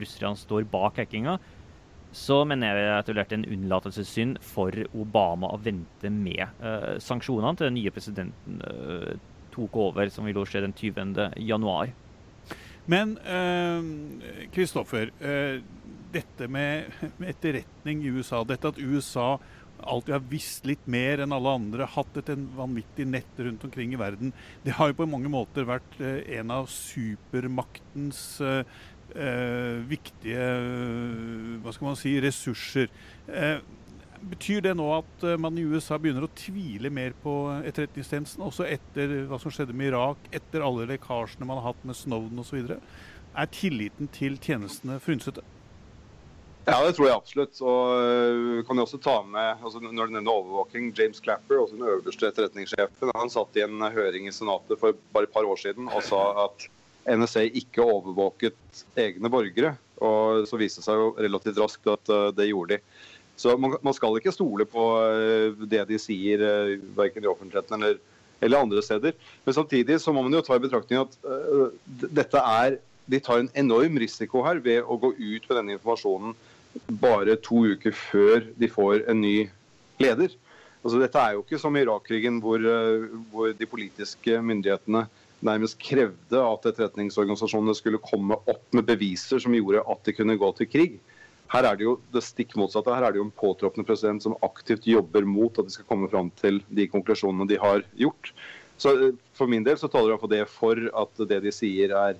Russland 0.01 0.37
står 0.37 0.69
bak 0.69 1.01
hackinga, 1.01 1.39
så 2.11 2.41
mener 2.45 2.75
jeg 2.75 2.93
at 2.93 3.07
det 3.07 3.13
ville 3.13 3.23
vært 3.23 3.35
en 3.37 3.49
unnlatelsessynd 3.55 4.41
for 4.43 4.75
Obama 4.99 5.49
å 5.55 5.59
vente 5.63 6.11
med 6.11 6.43
sanksjonene 7.01 7.57
til 7.57 7.69
den 7.69 7.77
nye 7.79 7.93
presidenten 7.95 8.59
tok 9.51 9.77
over, 9.79 10.11
som 10.11 10.27
vil 10.27 10.43
skje 10.47 10.63
den 10.65 10.75
20. 10.77 11.31
januar. 11.47 11.91
Men 12.91 13.15
Kristoffer, 14.51 15.11
eh, 15.19 15.31
eh, 15.31 15.61
dette 16.11 16.47
med, 16.51 16.91
med, 17.17 17.29
etterretning 17.31 18.03
i 18.03 18.11
USA, 18.11 18.43
dette 18.43 18.67
at 18.67 18.79
USA 18.79 19.37
alltid 19.81 20.13
har 20.13 20.25
visst 20.29 20.67
litt 20.67 20.83
mer 20.91 21.23
enn 21.23 21.33
alle 21.33 21.53
andre, 21.55 21.87
hatt 21.89 22.19
et 22.19 22.33
vanvittig 22.57 23.07
nett 23.09 23.39
rundt 23.39 23.63
omkring 23.65 23.95
i 23.95 23.99
verden, 24.01 24.33
det 24.65 24.75
har 24.77 24.91
jo 24.91 24.99
på 24.99 25.09
mange 25.09 25.31
måter 25.31 25.65
vært 25.69 26.01
eh, 26.03 26.19
en 26.37 26.51
av 26.53 26.67
supermaktens 26.69 28.21
eh, 28.43 29.79
viktige 29.87 30.49
hva 31.63 31.73
skal 31.75 31.89
man 31.89 31.99
si, 31.99 32.13
ressurser. 32.23 32.91
Eh, 33.27 33.57
Betyr 34.21 34.61
det 34.61 34.75
nå 34.77 34.85
at 34.99 35.23
eh, 35.25 35.39
man 35.41 35.57
i 35.57 35.63
USA 35.65 35.97
begynner 35.97 36.27
å 36.27 36.33
tvile 36.37 36.91
mer 36.93 37.15
på 37.23 37.33
etterretningstjenesten, 37.65 38.43
også 38.45 38.67
etter 38.69 39.15
hva 39.29 39.39
som 39.41 39.53
skjedde 39.53 39.73
med 39.73 39.89
Irak, 39.89 40.27
etter 40.35 40.65
alle 40.65 40.85
lekkasjene 40.91 41.47
man 41.49 41.57
har 41.57 41.71
hatt 41.71 41.87
med 41.87 41.97
Snowden 41.97 42.43
osv.? 42.43 42.75
Er 43.31 43.49
tilliten 43.55 44.11
til 44.13 44.37
tjenestene 44.43 44.99
frynsete? 45.01 45.43
Ja, 46.67 46.77
det 46.85 46.93
tror 46.93 47.07
jeg 47.07 47.17
absolutt. 47.17 47.61
Og 47.65 47.93
eh, 47.97 48.59
kan 48.67 48.77
jeg 48.77 48.85
også 48.85 48.99
ta 49.01 49.15
med, 49.25 49.63
altså 49.63 49.81
Når 49.81 50.11
du 50.11 50.17
nevner 50.17 50.33
overvåking, 50.33 50.91
James 50.97 51.23
Clapper, 51.23 51.63
også 51.63 51.79
den 51.79 51.89
øverste 51.89 52.29
etterretningssjefen, 52.29 53.13
han 53.17 53.33
satt 53.33 53.57
i 53.57 53.65
en 53.65 53.81
høring 53.81 54.29
i 54.29 54.35
Senatet 54.35 54.77
for 54.81 54.97
bare 55.15 55.29
et 55.29 55.33
par 55.33 55.47
år 55.49 55.57
siden 55.59 55.89
og 55.89 56.05
sa 56.05 56.21
at 56.45 56.67
NSA 57.09 57.47
ikke 57.57 57.81
overvåket 57.81 58.83
egne 58.99 59.31
borgere. 59.33 59.73
Og 60.01 60.45
så 60.49 60.57
viste 60.61 60.81
det 60.81 60.87
seg 60.89 61.01
jo 61.01 61.09
relativt 61.17 61.59
raskt 61.61 61.89
at 61.89 62.13
eh, 62.13 62.29
det 62.37 62.51
gjorde 62.51 62.77
de. 62.77 63.09
Så 63.41 63.55
man, 63.57 63.75
man, 63.81 63.95
skal 63.97 64.19
ikke 64.19 64.33
stole 64.35 64.67
på 64.69 64.85
eh, 65.01 65.65
det 65.69 65.85
de 65.89 65.97
sier, 66.01 66.43
eh, 66.45 66.75
verken 66.97 67.25
i 67.25 67.29
offentligheten 67.31 67.79
eller, 67.79 67.97
eller, 68.39 68.61
andre 68.61 68.83
steder. 68.85 69.17
Men 69.45 69.57
samtidig 69.57 69.97
så 70.03 70.13
må 70.13 70.23
man 70.25 70.35
jo 70.37 70.43
ta 70.45 70.57
i 70.57 70.63
betraktning 70.63 71.01
at 71.01 71.17
uh, 71.25 71.73
dette 71.89 72.37
er 72.37 72.79
De 73.11 73.19
tar 73.19 73.41
en 73.41 73.49
enorm 73.57 73.97
risiko 73.99 74.43
her 74.45 74.61
ved 74.63 74.85
å 74.85 74.95
gå 75.01 75.09
ut 75.17 75.47
med 75.49 75.57
denne 75.57 75.73
informasjonen 75.75 76.35
bare 77.01 77.33
to 77.43 77.65
uker 77.73 77.91
før 77.97 78.45
de 78.55 78.69
får 78.71 79.01
en 79.11 79.19
ny 79.19 79.49
leder. 79.99 80.31
Altså, 80.79 80.99
dette 81.01 81.19
er 81.19 81.33
jo 81.35 81.41
ikke 81.41 81.59
som 81.59 81.75
Irak-krigen, 81.75 82.37
hvor, 82.39 82.61
hvor, 83.33 83.51
de 83.57 83.67
politiske 83.67 84.37
myndighetene 84.45 85.03
nærmest 85.43 85.79
krevde 85.81 86.39
at 86.45 86.69
etterretningsorganisasjonene 86.69 87.75
skulle 87.75 87.99
komme 88.05 88.37
opp 88.45 88.63
med 88.77 88.87
beviser 88.87 89.41
som 89.41 89.57
gjorde 89.57 89.83
at 89.83 90.05
de 90.07 90.15
kunne 90.15 90.37
gå 90.39 90.53
til 90.61 90.69
krig. 90.69 90.95
Her 91.51 91.67
er 91.67 91.77
det 91.77 91.83
jo 91.83 91.97
det 92.13 92.23
stikk 92.23 92.55
motsatte. 92.59 92.93
Her 92.95 93.09
er 93.09 93.13
det 93.13 93.19
jo 93.19 93.27
en 93.27 93.35
påtroppende 93.35 93.87
president 93.87 94.23
som 94.23 94.37
aktivt 94.45 94.87
jobber 94.87 95.25
mot 95.27 95.57
at 95.59 95.67
de 95.67 95.73
skal 95.75 95.87
komme 95.89 96.07
fram 96.11 96.31
til 96.39 96.61
de 96.71 96.87
konklusjonene 96.91 97.47
de 97.49 97.59
har 97.59 97.83
gjort. 97.99 98.31
Så 98.79 98.93
eh, 98.95 99.17
For 99.37 99.51
min 99.51 99.65
del 99.67 99.79
så 99.79 99.89
taler 99.91 100.13
iallfall 100.13 100.31
det 100.31 100.45
for 100.51 100.79
at 101.03 101.25
det 101.27 101.41
de 101.43 101.53
sier 101.55 101.91
er, 101.97 102.15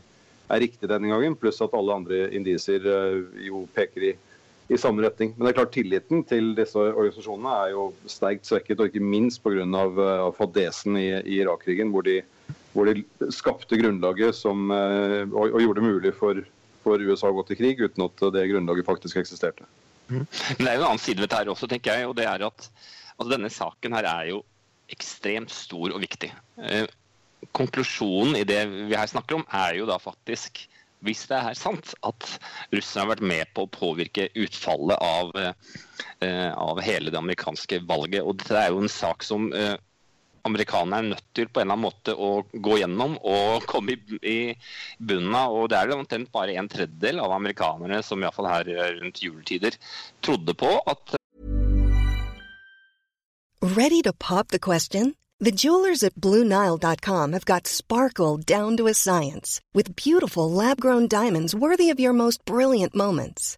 er 0.52 0.64
riktig 0.66 0.90
denne 0.92 1.10
gangen, 1.14 1.38
pluss 1.40 1.64
at 1.64 1.78
alle 1.78 1.96
andre 2.02 2.26
indisier 2.36 2.84
eh, 2.84 3.48
jo 3.48 3.64
peker 3.76 4.10
i, 4.12 4.14
i 4.68 4.80
samme 4.80 5.06
retning. 5.06 5.32
Men 5.38 5.48
det 5.48 5.54
er 5.54 5.60
klart 5.62 5.76
tilliten 5.78 6.26
til 6.28 6.52
disse 6.58 6.84
organisasjonene 6.92 7.58
er 7.64 7.76
jo 7.78 7.90
sterkt 8.12 8.52
svekket, 8.52 8.84
og 8.84 8.92
ikke 8.92 9.12
minst 9.16 9.44
pga. 9.46 9.64
Uh, 9.64 10.28
fadesen 10.36 11.00
i, 11.00 11.08
i 11.24 11.40
Irak-krigen, 11.40 11.96
hvor, 11.96 12.08
hvor, 12.76 12.92
de 12.92 13.32
skapte 13.32 13.80
grunnlaget 13.80 14.36
som, 14.36 14.68
og, 14.72 15.46
og, 15.46 15.62
gjorde 15.64 15.80
det 15.80 15.88
mulig 15.88 16.14
for, 16.20 16.44
for, 16.84 17.02
USA 17.02 17.32
å 17.32 17.38
gå 17.38 17.46
til 17.50 17.60
krig 17.60 17.82
uten 17.82 18.06
at 18.08 18.26
det 18.36 18.48
grunnlaget 18.52 18.88
faktisk 18.88 19.22
eksisterte. 19.22 19.68
Mm. 20.08 20.26
Men 20.26 20.66
Det 20.66 20.70
er 20.70 20.76
jo 20.76 20.82
en 20.82 20.90
annen 20.90 21.04
side 21.04 21.20
ved 21.20 21.28
dette 21.28 21.42
her 21.42 21.54
også, 21.54 21.70
tenker 21.72 22.00
jeg. 22.00 22.10
og 22.10 22.18
det 22.18 22.28
er 22.28 22.48
at 22.48 22.68
altså 23.18 23.30
Denne 23.32 23.52
saken 23.54 23.94
her 23.94 24.08
er 24.10 24.32
jo 24.32 24.42
ekstremt 24.92 25.54
stor 25.54 25.94
og 25.94 26.02
viktig. 26.04 26.32
Eh, 26.58 26.90
konklusjonen 27.56 28.36
i 28.40 28.46
det 28.48 28.66
vi 28.70 28.98
her 28.98 29.10
snakker 29.10 29.40
om, 29.40 29.46
er 29.48 29.78
jo 29.80 29.88
da 29.90 29.98
faktisk 30.02 30.66
hvis 31.02 31.24
det 31.32 31.38
er 31.38 31.58
sant 31.58 31.96
at 32.06 32.28
russerne 32.70 33.02
har 33.02 33.10
vært 33.16 33.24
med 33.26 33.54
på 33.56 33.66
å 33.66 33.72
påvirke 33.74 34.28
utfallet 34.38 35.02
av, 35.02 35.32
eh, 36.22 36.52
av 36.54 36.82
hele 36.86 37.10
det 37.10 37.18
amerikanske 37.18 37.82
valget. 37.90 38.22
Og 38.22 38.38
dette 38.38 38.60
er 38.60 38.70
jo 38.70 38.84
en 38.84 38.92
sak 38.92 39.26
som 39.26 39.50
eh, 39.58 39.74
amerikanerne 40.48 41.00
er 41.00 41.10
nødt 41.14 41.28
til 41.38 41.50
på 41.50 41.62
en 41.62 41.68
eller 41.68 41.78
annen 41.78 41.88
måte 41.88 42.16
å 42.16 42.32
gå 42.52 42.78
gjennom 42.82 43.18
og 43.22 43.66
komme 43.72 43.96
i, 43.96 44.20
i 44.22 44.40
bunnen 44.98 45.36
av. 45.38 45.56
Og 45.56 45.72
det 45.72 45.80
er 45.80 45.96
omtrent 45.96 46.32
bare 46.34 46.58
en 46.58 46.70
tredjedel 46.72 47.22
av 47.24 47.36
amerikanerne 47.38 48.02
som 48.06 48.22
i 48.22 48.28
hvert 48.28 48.38
fall 48.38 48.52
her 48.52 48.72
rundt 49.00 49.24
juletider 49.24 49.78
trodde 50.22 50.58
på 50.58 50.76
at 50.86 51.18
Ready 53.62 54.02
to 54.02 54.12
pop 54.12 54.48
the 54.48 54.60
question? 54.60 55.16
The 55.40 55.52
jewelers 55.52 56.04
at 56.04 56.16
BlueNile.com 56.16 57.34
have 57.34 57.46
got 57.46 57.68
sparkle 57.68 58.38
down 58.38 58.78
to 58.78 58.88
a 58.88 58.94
science 58.94 59.62
with 59.74 59.96
beautiful 59.96 60.50
lab-grown 60.50 61.08
diamonds 61.08 61.56
worthy 61.56 61.90
of 61.90 62.00
your 62.00 62.14
most 62.14 62.44
brilliant 62.46 62.96
moments. 62.96 63.58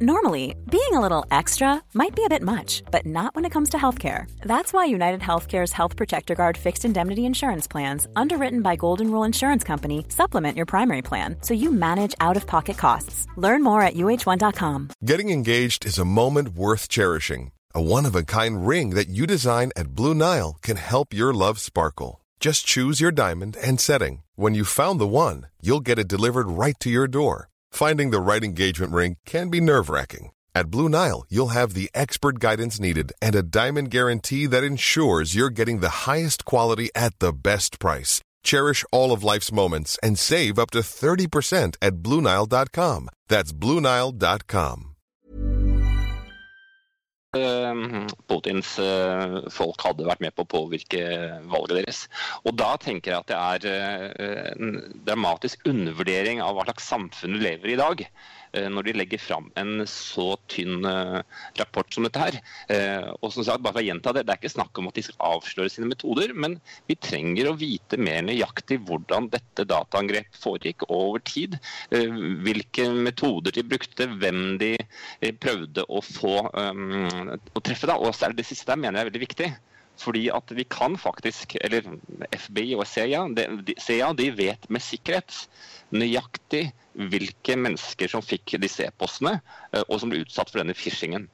Normally, 0.00 0.56
being 0.72 0.92
a 0.92 1.00
little 1.00 1.24
extra 1.30 1.80
might 1.94 2.16
be 2.16 2.24
a 2.24 2.28
bit 2.28 2.42
much, 2.42 2.82
but 2.90 3.06
not 3.06 3.32
when 3.36 3.44
it 3.44 3.52
comes 3.52 3.70
to 3.70 3.76
healthcare. 3.76 4.28
That's 4.40 4.72
why 4.72 4.86
United 4.86 5.20
Healthcare's 5.20 5.70
Health 5.70 5.94
Protector 5.94 6.34
Guard 6.34 6.56
fixed 6.56 6.84
indemnity 6.84 7.26
insurance 7.26 7.68
plans, 7.68 8.08
underwritten 8.16 8.60
by 8.60 8.74
Golden 8.74 9.08
Rule 9.12 9.22
Insurance 9.22 9.62
Company, 9.62 10.04
supplement 10.08 10.56
your 10.56 10.66
primary 10.66 11.00
plan 11.00 11.36
so 11.42 11.54
you 11.54 11.70
manage 11.70 12.12
out 12.18 12.36
of 12.36 12.44
pocket 12.44 12.76
costs. 12.76 13.28
Learn 13.36 13.62
more 13.62 13.82
at 13.82 13.94
uh1.com. 13.94 14.90
Getting 15.04 15.30
engaged 15.30 15.86
is 15.86 15.96
a 15.96 16.04
moment 16.04 16.48
worth 16.56 16.88
cherishing. 16.88 17.52
A 17.72 17.80
one 17.80 18.04
of 18.04 18.16
a 18.16 18.24
kind 18.24 18.66
ring 18.66 18.90
that 18.90 19.08
you 19.08 19.28
design 19.28 19.70
at 19.76 19.94
Blue 19.94 20.14
Nile 20.14 20.58
can 20.60 20.76
help 20.76 21.14
your 21.14 21.32
love 21.32 21.60
sparkle. 21.60 22.20
Just 22.40 22.66
choose 22.66 23.00
your 23.00 23.12
diamond 23.12 23.56
and 23.62 23.78
setting. 23.78 24.22
When 24.34 24.56
you've 24.56 24.66
found 24.66 24.98
the 24.98 25.06
one, 25.06 25.46
you'll 25.62 25.78
get 25.78 26.00
it 26.00 26.08
delivered 26.08 26.48
right 26.48 26.74
to 26.80 26.90
your 26.90 27.06
door. 27.06 27.48
Finding 27.74 28.10
the 28.10 28.20
right 28.20 28.44
engagement 28.44 28.92
ring 28.92 29.16
can 29.26 29.48
be 29.48 29.60
nerve 29.60 29.90
wracking. 29.90 30.30
At 30.54 30.70
Blue 30.70 30.88
Nile, 30.88 31.24
you'll 31.28 31.58
have 31.58 31.74
the 31.74 31.90
expert 31.92 32.38
guidance 32.38 32.78
needed 32.78 33.12
and 33.20 33.34
a 33.34 33.42
diamond 33.42 33.90
guarantee 33.90 34.46
that 34.46 34.62
ensures 34.62 35.34
you're 35.34 35.50
getting 35.50 35.80
the 35.80 36.06
highest 36.06 36.44
quality 36.44 36.88
at 36.94 37.18
the 37.18 37.32
best 37.32 37.80
price. 37.80 38.20
Cherish 38.44 38.84
all 38.92 39.10
of 39.10 39.24
life's 39.24 39.50
moments 39.50 39.98
and 40.04 40.16
save 40.16 40.56
up 40.56 40.70
to 40.70 40.82
30% 40.82 41.74
at 41.82 41.94
BlueNile.com. 41.94 43.08
That's 43.26 43.52
BlueNile.com. 43.52 44.93
Ehm, 47.34 48.06
Putins 48.30 48.76
eh, 48.78 49.36
folk 49.52 49.82
hadde 49.84 50.06
vært 50.08 50.22
med 50.24 50.34
på 50.36 50.44
å 50.46 50.50
påvirke 50.54 51.02
valget 51.50 51.80
deres. 51.80 52.04
Og 52.44 52.56
da 52.60 52.74
tenker 52.80 53.12
jeg 53.12 53.20
at 53.24 53.32
det 53.32 53.40
er 53.40 53.68
eh, 53.70 54.48
en 54.54 54.78
dramatisk 55.06 55.66
undervurdering 55.68 56.42
av 56.44 56.56
hva 56.56 56.66
slags 56.68 56.88
samfunn 56.88 57.36
du 57.36 57.42
lever 57.42 57.72
i 57.72 57.74
i 57.74 57.80
dag. 57.80 58.06
Eh, 58.54 58.68
når 58.70 58.86
de 58.86 58.94
legger 59.00 59.22
fram 59.22 59.48
en 59.58 59.82
så 59.90 60.34
tynn 60.50 60.86
eh, 60.86 61.20
rapport 61.58 61.90
som 61.94 62.06
dette 62.06 62.20
her. 62.22 62.38
Eh, 62.70 63.08
og 63.18 63.32
som 63.34 63.46
sagt, 63.46 63.62
bare 63.64 63.74
for 63.74 63.82
å 63.82 63.86
gjenta 63.88 64.12
Det 64.14 64.24
det 64.24 64.34
er 64.34 64.40
ikke 64.40 64.52
snakk 64.54 64.78
om 64.78 64.90
at 64.90 64.98
de 64.98 65.04
skal 65.06 65.34
avsløre 65.34 65.72
sine 65.72 65.90
metoder, 65.90 66.34
men 66.38 66.56
vi 66.88 66.96
trenger 66.96 67.50
å 67.50 67.56
vite 67.58 67.98
mer 67.98 68.22
nøyaktig 68.26 68.80
hvordan 68.86 69.28
dette 69.32 69.66
dataangrep 69.68 70.38
foregikk 70.38 70.86
over 70.88 71.22
tid. 71.26 71.58
Hvilke 71.90 72.86
metoder 72.94 73.54
de 73.54 73.64
brukte, 73.66 74.06
hvem 74.20 74.56
de 74.60 74.74
prøvde 75.42 75.84
å 75.88 76.02
få 76.04 76.36
å 77.32 77.62
treffe. 77.64 77.88
Da. 77.90 77.98
Og 77.98 78.36
det 78.36 78.46
siste 78.46 78.70
der 78.72 78.80
mener 78.80 79.00
jeg 79.00 79.06
er 79.06 79.10
veldig 79.12 79.24
viktig. 79.24 79.52
Fordi 80.02 80.24
at 80.34 80.50
vi 80.50 80.64
kan 80.66 80.96
faktisk, 80.98 81.54
eller 81.62 81.86
FBI 82.34 82.74
og 82.74 82.82
CIA, 82.90 83.20
de, 83.36 83.76
CIA, 83.78 84.10
de 84.18 84.26
vet 84.34 84.66
med 84.66 84.82
sikkerhet 84.82 85.44
nøyaktig 85.94 86.64
hvilke 87.12 87.54
mennesker 87.54 88.10
som 88.10 88.24
fikk 88.24 88.56
disse 88.62 88.88
e-postene, 88.88 89.36
eh, 89.70 89.84
og 89.86 90.00
som 90.02 90.10
ble 90.10 90.24
utsatt 90.24 90.50
for 90.50 90.62
denne 90.62 90.74
phishingen. 90.74 91.28